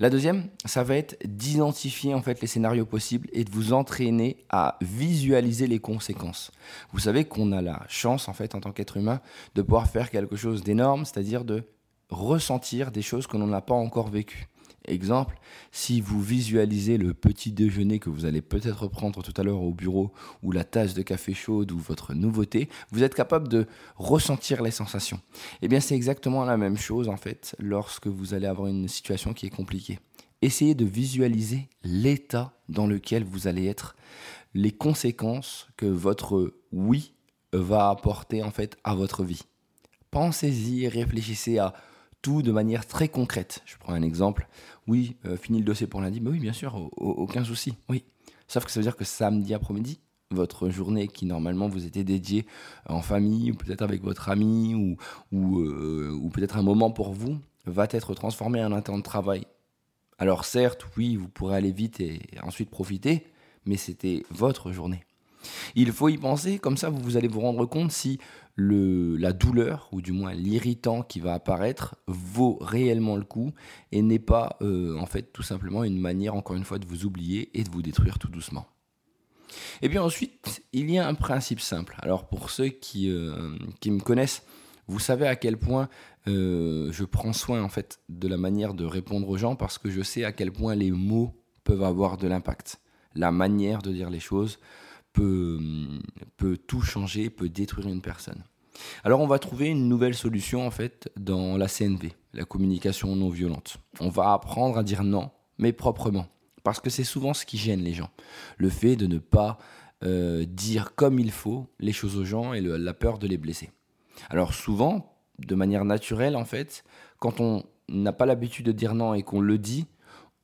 La 0.00 0.10
deuxième, 0.10 0.48
ça 0.64 0.82
va 0.82 0.96
être 0.96 1.16
d'identifier 1.24 2.14
en 2.14 2.22
fait 2.22 2.40
les 2.40 2.46
scénarios 2.46 2.86
possibles 2.86 3.28
et 3.32 3.44
de 3.44 3.50
vous 3.50 3.72
entraîner 3.72 4.44
à 4.48 4.78
visualiser 4.80 5.66
les 5.66 5.78
conséquences. 5.78 6.50
Vous 6.92 7.00
savez 7.00 7.24
qu'on 7.24 7.52
a 7.52 7.62
la 7.62 7.84
chance 7.88 8.28
en 8.28 8.32
fait 8.32 8.54
en 8.54 8.60
tant 8.60 8.72
qu'être 8.72 8.96
humain 8.96 9.20
de 9.54 9.62
pouvoir 9.62 9.88
faire 9.88 10.10
quelque 10.10 10.36
chose 10.36 10.64
d'énorme, 10.64 11.04
c'est-à-dire 11.04 11.44
de 11.44 11.62
ressentir 12.10 12.90
des 12.90 13.02
choses 13.02 13.26
que 13.26 13.36
l'on 13.36 13.46
n'a 13.46 13.60
pas 13.60 13.74
encore 13.74 14.08
vécues. 14.08 14.48
Exemple, 14.88 15.38
si 15.72 16.00
vous 16.00 16.22
visualisez 16.22 16.96
le 16.96 17.12
petit 17.12 17.50
déjeuner 17.50 17.98
que 17.98 18.08
vous 18.08 18.24
allez 18.24 18.40
peut-être 18.40 18.86
prendre 18.86 19.20
tout 19.22 19.34
à 19.36 19.42
l'heure 19.42 19.62
au 19.62 19.72
bureau, 19.72 20.12
ou 20.42 20.52
la 20.52 20.62
tasse 20.62 20.94
de 20.94 21.02
café 21.02 21.34
chaude, 21.34 21.72
ou 21.72 21.78
votre 21.78 22.14
nouveauté, 22.14 22.68
vous 22.92 23.02
êtes 23.02 23.14
capable 23.14 23.48
de 23.48 23.66
ressentir 23.96 24.62
les 24.62 24.70
sensations. 24.70 25.20
Eh 25.60 25.68
bien, 25.68 25.80
c'est 25.80 25.96
exactement 25.96 26.44
la 26.44 26.56
même 26.56 26.76
chose 26.76 27.08
en 27.08 27.16
fait 27.16 27.56
lorsque 27.58 28.06
vous 28.06 28.34
allez 28.34 28.46
avoir 28.46 28.68
une 28.68 28.86
situation 28.86 29.32
qui 29.32 29.46
est 29.46 29.50
compliquée. 29.50 29.98
Essayez 30.40 30.74
de 30.74 30.84
visualiser 30.84 31.68
l'état 31.82 32.52
dans 32.68 32.86
lequel 32.86 33.24
vous 33.24 33.48
allez 33.48 33.66
être, 33.66 33.96
les 34.54 34.70
conséquences 34.70 35.66
que 35.76 35.86
votre 35.86 36.54
oui 36.72 37.12
va 37.52 37.90
apporter 37.90 38.42
en 38.42 38.50
fait 38.50 38.76
à 38.84 38.94
votre 38.94 39.24
vie. 39.24 39.42
Pensez-y, 40.10 40.86
réfléchissez 40.88 41.58
à 41.58 41.74
de 42.26 42.52
manière 42.52 42.86
très 42.86 43.08
concrète. 43.08 43.62
Je 43.66 43.76
prends 43.78 43.92
un 43.92 44.02
exemple. 44.02 44.48
Oui, 44.86 45.16
euh, 45.24 45.36
fini 45.36 45.58
le 45.58 45.64
dossier 45.64 45.86
pour 45.86 46.00
lundi. 46.00 46.20
mais 46.20 46.30
oui, 46.30 46.38
bien 46.38 46.52
sûr, 46.52 46.90
aucun 46.96 47.44
souci. 47.44 47.74
Oui. 47.88 48.04
Sauf 48.48 48.64
que 48.64 48.70
ça 48.70 48.80
veut 48.80 48.84
dire 48.84 48.96
que 48.96 49.04
samedi 49.04 49.54
après-midi, 49.54 49.98
votre 50.30 50.68
journée 50.70 51.08
qui 51.08 51.26
normalement 51.26 51.68
vous 51.68 51.86
était 51.86 52.04
dédiée 52.04 52.46
en 52.88 53.00
famille, 53.00 53.52
ou 53.52 53.54
peut-être 53.54 53.82
avec 53.82 54.02
votre 54.02 54.28
ami, 54.28 54.74
ou, 54.74 55.60
euh, 55.60 56.10
ou 56.20 56.28
peut-être 56.30 56.56
un 56.56 56.62
moment 56.62 56.90
pour 56.90 57.12
vous, 57.12 57.38
va 57.64 57.86
être 57.90 58.14
transformée 58.14 58.64
en 58.64 58.72
un 58.72 58.82
temps 58.82 58.98
de 58.98 59.02
travail. 59.02 59.46
Alors 60.18 60.44
certes, 60.44 60.86
oui, 60.96 61.16
vous 61.16 61.28
pourrez 61.28 61.56
aller 61.56 61.72
vite 61.72 62.00
et 62.00 62.20
ensuite 62.42 62.70
profiter, 62.70 63.26
mais 63.66 63.76
c'était 63.76 64.24
votre 64.30 64.72
journée. 64.72 65.04
Il 65.74 65.92
faut 65.92 66.08
y 66.08 66.18
penser, 66.18 66.58
comme 66.58 66.76
ça 66.76 66.90
vous 66.90 67.16
allez 67.16 67.28
vous 67.28 67.40
rendre 67.40 67.66
compte 67.66 67.92
si 67.92 68.18
la 68.56 69.32
douleur, 69.32 69.88
ou 69.92 70.00
du 70.00 70.12
moins 70.12 70.32
l'irritant 70.32 71.02
qui 71.02 71.20
va 71.20 71.34
apparaître, 71.34 71.96
vaut 72.06 72.58
réellement 72.60 73.16
le 73.16 73.24
coup 73.24 73.52
et 73.92 74.02
n'est 74.02 74.18
pas 74.18 74.56
euh, 74.62 74.98
en 74.98 75.06
fait 75.06 75.32
tout 75.32 75.42
simplement 75.42 75.84
une 75.84 75.98
manière 75.98 76.34
encore 76.34 76.56
une 76.56 76.64
fois 76.64 76.78
de 76.78 76.86
vous 76.86 77.04
oublier 77.04 77.50
et 77.58 77.64
de 77.64 77.70
vous 77.70 77.82
détruire 77.82 78.18
tout 78.18 78.28
doucement. 78.28 78.66
Et 79.82 79.88
bien 79.88 80.02
ensuite, 80.02 80.62
il 80.72 80.90
y 80.90 80.98
a 80.98 81.06
un 81.06 81.14
principe 81.14 81.60
simple. 81.60 81.96
Alors 81.98 82.28
pour 82.28 82.50
ceux 82.50 82.68
qui, 82.68 83.10
euh, 83.10 83.56
qui 83.80 83.90
me 83.90 84.00
connaissent, 84.00 84.42
vous 84.88 85.00
savez 85.00 85.26
à 85.26 85.36
quel 85.36 85.58
point 85.58 85.88
euh, 86.28 86.90
je 86.92 87.04
prends 87.04 87.32
soin 87.32 87.62
en 87.62 87.68
fait 87.68 88.00
de 88.08 88.28
la 88.28 88.36
manière 88.36 88.74
de 88.74 88.84
répondre 88.84 89.28
aux 89.28 89.36
gens 89.36 89.56
parce 89.56 89.78
que 89.78 89.90
je 89.90 90.02
sais 90.02 90.24
à 90.24 90.32
quel 90.32 90.52
point 90.52 90.74
les 90.74 90.90
mots 90.90 91.34
peuvent 91.64 91.82
avoir 91.82 92.16
de 92.16 92.26
l'impact. 92.26 92.80
La 93.14 93.32
manière 93.32 93.82
de 93.82 93.92
dire 93.92 94.10
les 94.10 94.20
choses, 94.20 94.58
peut, 95.16 96.58
tout 96.66 96.82
changer, 96.82 97.30
peut 97.30 97.48
détruire 97.48 97.88
une 97.88 98.02
personne. 98.02 98.42
Alors 99.04 99.20
on 99.20 99.26
va 99.26 99.38
trouver 99.38 99.68
une 99.68 99.88
nouvelle 99.88 100.14
solution 100.14 100.66
en 100.66 100.70
fait 100.70 101.10
dans 101.16 101.56
la 101.56 101.66
CNV, 101.66 102.12
la 102.34 102.44
communication 102.44 103.16
non 103.16 103.30
violente. 103.30 103.78
On 104.00 104.10
va 104.10 104.32
apprendre 104.32 104.76
à 104.76 104.82
dire 104.82 105.02
non, 105.02 105.30
mais 105.58 105.72
proprement. 105.72 106.26
Parce 106.62 106.80
que 106.80 106.90
c'est 106.90 107.04
souvent 107.04 107.32
ce 107.32 107.46
qui 107.46 107.56
gêne 107.56 107.80
les 107.80 107.94
gens. 107.94 108.10
Le 108.58 108.68
fait 108.68 108.96
de 108.96 109.06
ne 109.06 109.18
pas 109.18 109.56
euh, 110.04 110.44
dire 110.44 110.94
comme 110.94 111.18
il 111.18 111.30
faut 111.30 111.68
les 111.78 111.92
choses 111.92 112.16
aux 112.16 112.24
gens 112.24 112.52
et 112.52 112.60
la 112.60 112.94
peur 112.94 113.18
de 113.18 113.26
les 113.26 113.38
blesser. 113.38 113.70
Alors 114.28 114.52
souvent, 114.52 115.16
de 115.38 115.54
manière 115.54 115.84
naturelle 115.84 116.36
en 116.36 116.44
fait, 116.44 116.84
quand 117.18 117.40
on 117.40 117.64
n'a 117.88 118.12
pas 118.12 118.26
l'habitude 118.26 118.66
de 118.66 118.72
dire 118.72 118.94
non 118.94 119.14
et 119.14 119.22
qu'on 119.22 119.40
le 119.40 119.56
dit, 119.56 119.86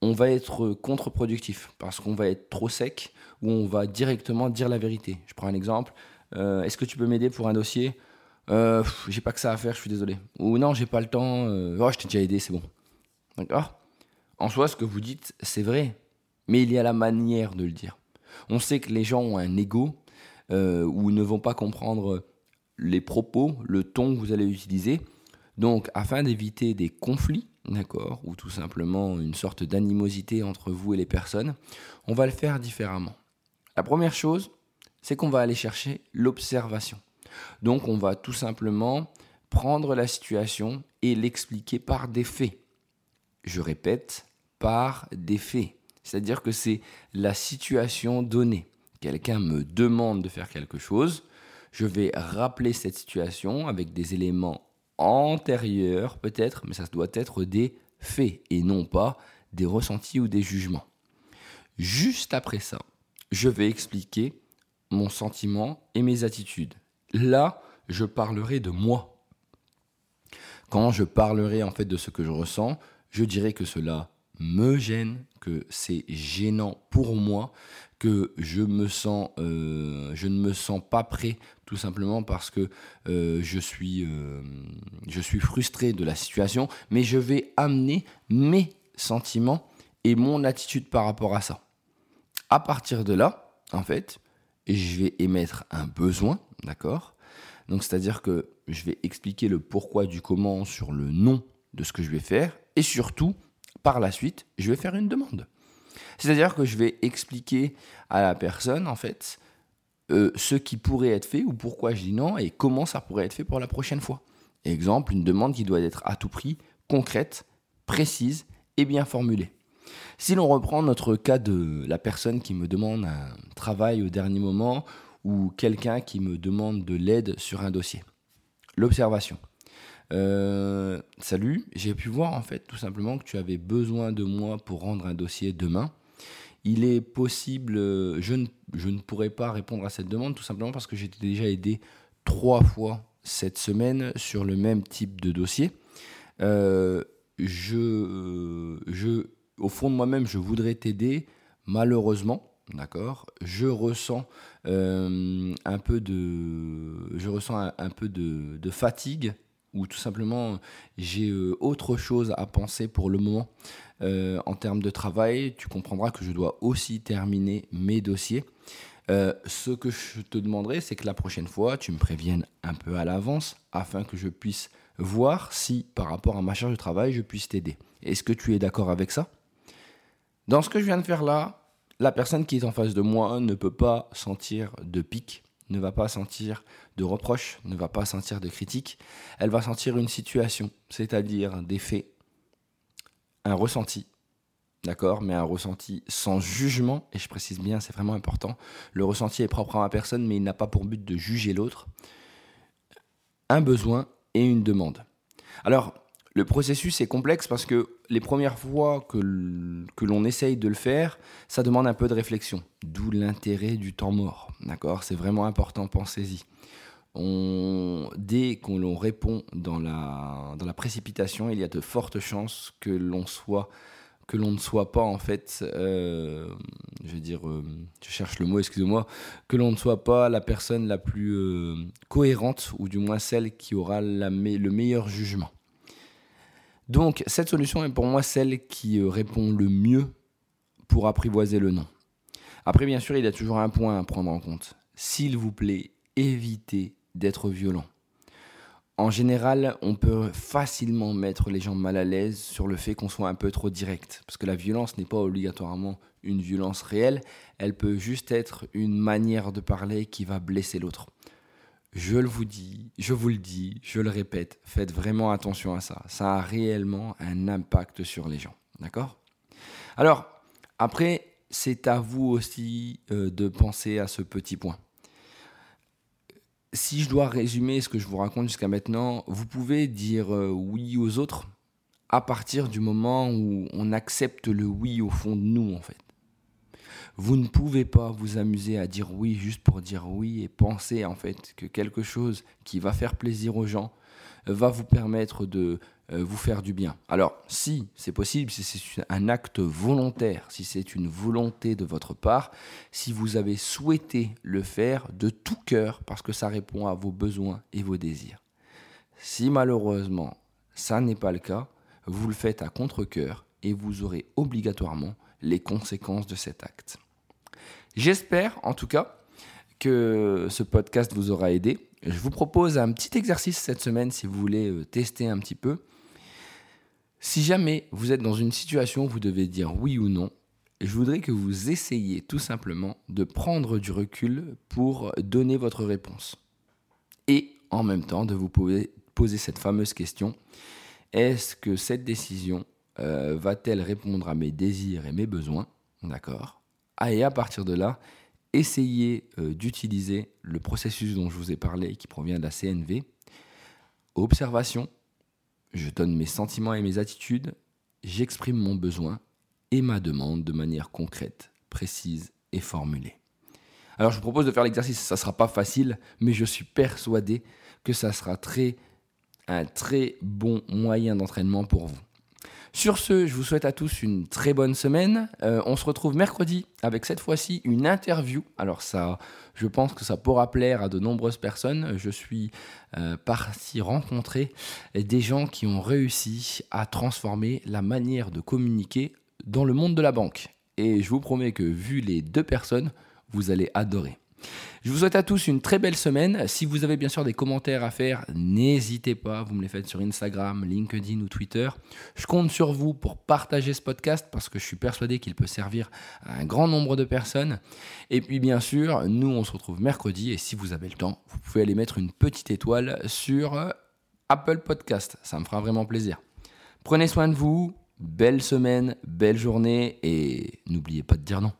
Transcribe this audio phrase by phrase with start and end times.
[0.03, 4.69] on va être contre-productif parce qu'on va être trop sec ou on va directement dire
[4.69, 5.19] la vérité.
[5.27, 5.95] Je prends un exemple.
[6.35, 7.97] Euh, est-ce que tu peux m'aider pour un dossier?
[8.51, 10.19] Euh, J'ai pas que ça à faire, je suis désolé.
[10.41, 11.47] Ou non, j'ai pas le temps.
[11.47, 12.63] Euh, oh, je t'ai déjà aidé, c'est bon.
[13.39, 13.79] D'accord?
[14.39, 15.97] En soi, ce que vous dites, c'est vrai.
[16.49, 17.97] Mais il y a la manière de le dire.
[18.51, 19.97] On sait que les gens ont un ego
[20.51, 22.27] ou ne vont pas comprendre
[22.77, 25.01] les propos, le ton que vous allez utiliser.
[25.57, 30.97] Donc, afin d'éviter des conflits, d'accord, ou tout simplement une sorte d'animosité entre vous et
[30.97, 31.55] les personnes,
[32.07, 33.17] on va le faire différemment.
[33.77, 34.51] La première chose,
[35.01, 37.01] c'est qu'on va aller chercher l'observation.
[37.63, 39.13] Donc, on va tout simplement
[39.51, 42.59] prendre la situation et l'expliquer par des faits.
[43.45, 44.27] Je répète,
[44.59, 45.75] par des faits.
[46.03, 46.81] C'est-à-dire que c'est
[47.13, 48.69] la situation donnée.
[49.01, 51.25] Quelqu'un me demande de faire quelque chose,
[51.73, 57.79] je vais rappeler cette situation avec des éléments antérieurs peut-être, mais ça doit être des
[57.99, 59.17] faits et non pas
[59.53, 60.87] des ressentis ou des jugements.
[61.79, 62.79] Juste après ça,
[63.31, 64.35] je vais expliquer
[64.91, 66.75] mon sentiment et mes attitudes.
[67.13, 69.25] Là, je parlerai de moi.
[70.71, 72.79] Quand je parlerai en fait de ce que je ressens,
[73.11, 77.53] je dirai que cela me gêne, que c'est gênant pour moi,
[78.03, 82.69] que euh, je ne me sens pas prêt, tout simplement parce que
[83.09, 84.43] euh, je suis, euh,
[85.07, 89.71] je suis frustré de la situation, mais je vais amener mes sentiments
[90.03, 91.65] et mon attitude par rapport à ça.
[92.51, 94.19] À partir de là, en fait,
[94.67, 97.15] je vais émettre un besoin, d'accord?
[97.69, 101.93] Donc, c'est-à-dire que je vais expliquer le pourquoi du comment sur le nom de ce
[101.93, 103.37] que je vais faire, et surtout,
[103.85, 105.47] par la suite, je vais faire une demande.
[106.19, 107.75] C'est-à-dire que je vais expliquer
[108.11, 109.39] à la personne, en fait,
[110.11, 113.27] euh, ce qui pourrait être fait ou pourquoi je dis non et comment ça pourrait
[113.27, 114.23] être fait pour la prochaine fois.
[114.65, 117.45] Exemple, une demande qui doit être à tout prix concrète,
[117.87, 118.45] précise
[118.77, 119.53] et bien formulée.
[120.19, 124.41] Si l'on reprend notre cas de la personne qui me demande un travail au dernier
[124.41, 124.85] moment
[125.25, 128.03] ou quelqu'un qui me demande de l'aide sur un dossier.
[128.77, 129.39] L'observation.
[130.13, 134.59] Euh, salut, j'ai pu voir en fait tout simplement que tu avais besoin de moi
[134.59, 135.91] pour rendre un dossier demain.
[136.65, 140.43] Il est possible, euh, je ne, je ne pourrais pas répondre à cette demande tout
[140.43, 141.81] simplement parce que j'ai déjà aidé
[142.25, 145.73] trois fois cette semaine sur le même type de dossier.
[146.41, 147.03] Euh,
[147.39, 149.27] je, je,
[149.59, 151.27] au fond de moi-même, je voudrais t'aider.
[151.67, 154.27] Malheureusement, d'accord, je ressens
[154.65, 159.35] un peu de, je ressens un, peu de, de, fatigue
[159.75, 160.59] ou tout simplement
[160.99, 163.49] j'ai euh, autre chose à penser pour le moment
[164.03, 168.45] euh, en termes de travail, tu comprendras que je dois aussi terminer mes dossiers.
[169.11, 172.75] Euh, ce que je te demanderai, c'est que la prochaine fois, tu me préviennes un
[172.75, 176.77] peu à l'avance afin que je puisse voir si par rapport à ma charge de
[176.77, 177.77] travail, je puisse t'aider.
[178.03, 179.29] Est-ce que tu es d'accord avec ça?
[180.49, 181.63] Dans ce que je viens de faire là,
[182.01, 185.81] la personne qui est en face de moi ne peut pas sentir de pic ne
[185.81, 186.65] va pas sentir
[186.97, 188.99] de reproche, ne va pas sentir de critique,
[189.39, 192.07] elle va sentir une situation, c'est-à-dire des faits,
[193.45, 194.07] un ressenti,
[194.85, 198.57] d'accord, mais un ressenti sans jugement, et je précise bien, c'est vraiment important,
[198.93, 201.55] le ressenti est propre à ma personne, mais il n'a pas pour but de juger
[201.55, 201.89] l'autre,
[203.49, 205.05] un besoin et une demande.
[205.65, 205.95] Alors,
[206.35, 209.19] le processus est complexe parce que les premières fois que,
[210.05, 212.63] l'on essaye de le faire, ça demande un peu de réflexion.
[212.85, 214.53] D'où l'intérêt du temps mort.
[214.61, 215.03] D'accord?
[215.03, 216.45] C'est vraiment important, pensez-y.
[217.15, 222.91] dès qu'on répond dans la, dans la précipitation, il y a de fortes chances que
[222.91, 223.71] l'on soit
[224.29, 226.49] que l'on ne soit pas en fait, euh,
[227.05, 227.63] je veux dire, euh,
[228.03, 229.07] je cherche le mot, excusez-moi,
[229.49, 231.75] que l'on ne soit pas la personne la plus euh,
[232.09, 235.51] cohérente ou du moins celle qui aura le meilleur jugement.
[236.93, 240.13] Donc cette solution est pour moi celle qui euh, répond le mieux
[240.89, 241.87] pour apprivoiser le nom.
[242.67, 244.75] Après, bien sûr, il y a toujours un point à prendre en compte.
[244.95, 247.87] S'il vous plaît, évitez d'être violent.
[248.99, 253.09] En général, on peut facilement mettre les gens mal à l'aise sur le fait qu'on
[253.09, 254.21] soit un peu trop direct.
[254.27, 257.23] Parce que la violence n'est pas obligatoirement une violence réelle,
[257.57, 261.07] elle peut juste être une manière de parler qui va blesser l'autre.
[261.93, 265.81] Je le vous dis, je vous le dis, je le répète, faites vraiment attention à
[265.81, 266.03] ça.
[266.09, 268.55] Ça a réellement un impact sur les gens.
[268.81, 269.19] D'accord?
[269.99, 270.27] Alors,
[270.79, 274.79] après, c'est à vous aussi euh, de penser à ce petit point.
[276.73, 280.49] Si je dois résumer ce que je vous raconte jusqu'à maintenant, vous pouvez dire euh,
[280.49, 281.51] oui aux autres
[282.09, 285.97] à partir du moment où on accepte le oui au fond de nous, en fait.
[287.17, 291.05] Vous ne pouvez pas vous amuser à dire oui juste pour dire oui et penser
[291.05, 293.93] en fait que quelque chose qui va faire plaisir aux gens
[294.49, 295.79] euh, va vous permettre de
[296.13, 296.97] euh, vous faire du bien.
[297.09, 302.15] Alors si c'est possible, si c'est un acte volontaire, si c'est une volonté de votre
[302.15, 302.51] part,
[302.91, 307.13] si vous avez souhaité le faire de tout cœur parce que ça répond à vos
[307.13, 308.43] besoins et vos désirs.
[309.19, 310.37] Si malheureusement
[310.75, 311.69] ça n'est pas le cas,
[312.07, 316.99] vous le faites à contre-cœur et vous aurez obligatoirement les conséquences de cet acte.
[317.95, 319.19] J'espère en tout cas
[319.79, 321.79] que ce podcast vous aura aidé.
[322.05, 325.55] Je vous propose un petit exercice cette semaine si vous voulez euh, tester un petit
[325.55, 325.79] peu.
[327.21, 330.31] Si jamais vous êtes dans une situation où vous devez dire oui ou non,
[330.81, 336.37] je voudrais que vous essayiez tout simplement de prendre du recul pour donner votre réponse.
[337.29, 338.91] Et en même temps de vous poser,
[339.37, 340.35] cette fameuse question,
[341.13, 342.65] est-ce que cette décision
[342.99, 345.69] euh, va-t-elle répondre à mes désirs et mes besoins?
[346.03, 346.62] D'accord?
[346.97, 347.99] Ah, Et à partir de là,
[348.53, 353.03] essayez euh, d'utiliser le processus dont je vous ai parlé qui provient de la CNV.
[354.15, 354.89] Observation,
[355.73, 357.55] je donne mes sentiments et mes attitudes,
[358.05, 359.21] j'exprime mon besoin
[359.71, 363.17] et ma demande de manière concrète, précise et formulée.
[363.99, 366.65] Alors je vous propose de faire l'exercice, ça ne sera pas facile, mais je suis
[366.65, 367.43] persuadé
[367.85, 368.77] que ça sera très,
[369.49, 372.01] un très bon moyen d'entraînement pour vous.
[372.75, 375.29] Sur ce, je vous souhaite à tous une très bonne semaine.
[375.43, 378.43] Euh, on se retrouve mercredi avec cette fois-ci une interview.
[378.57, 379.19] Alors ça,
[379.55, 381.93] je pense que ça pourra plaire à de nombreuses personnes.
[381.99, 382.51] Je suis
[382.97, 384.53] euh, parti rencontrer
[384.95, 389.13] des gens qui ont réussi à transformer la manière de communiquer
[389.45, 390.49] dans le monde de la banque.
[390.79, 392.91] Et je vous promets que vu les deux personnes,
[393.33, 394.19] vous allez adorer.
[394.85, 396.49] Je vous souhaite à tous une très belle semaine.
[396.49, 399.87] Si vous avez bien sûr des commentaires à faire, n'hésitez pas, vous me les faites
[399.87, 401.69] sur Instagram, LinkedIn ou Twitter.
[402.17, 405.47] Je compte sur vous pour partager ce podcast parce que je suis persuadé qu'il peut
[405.47, 405.89] servir
[406.25, 407.61] à un grand nombre de personnes.
[408.11, 411.23] Et puis bien sûr, nous on se retrouve mercredi et si vous avez le temps,
[411.29, 413.71] vous pouvez aller mettre une petite étoile sur euh,
[414.29, 415.17] Apple Podcast.
[415.23, 416.21] Ça me fera vraiment plaisir.
[416.83, 421.53] Prenez soin de vous, belle semaine, belle journée et n'oubliez pas de dire non.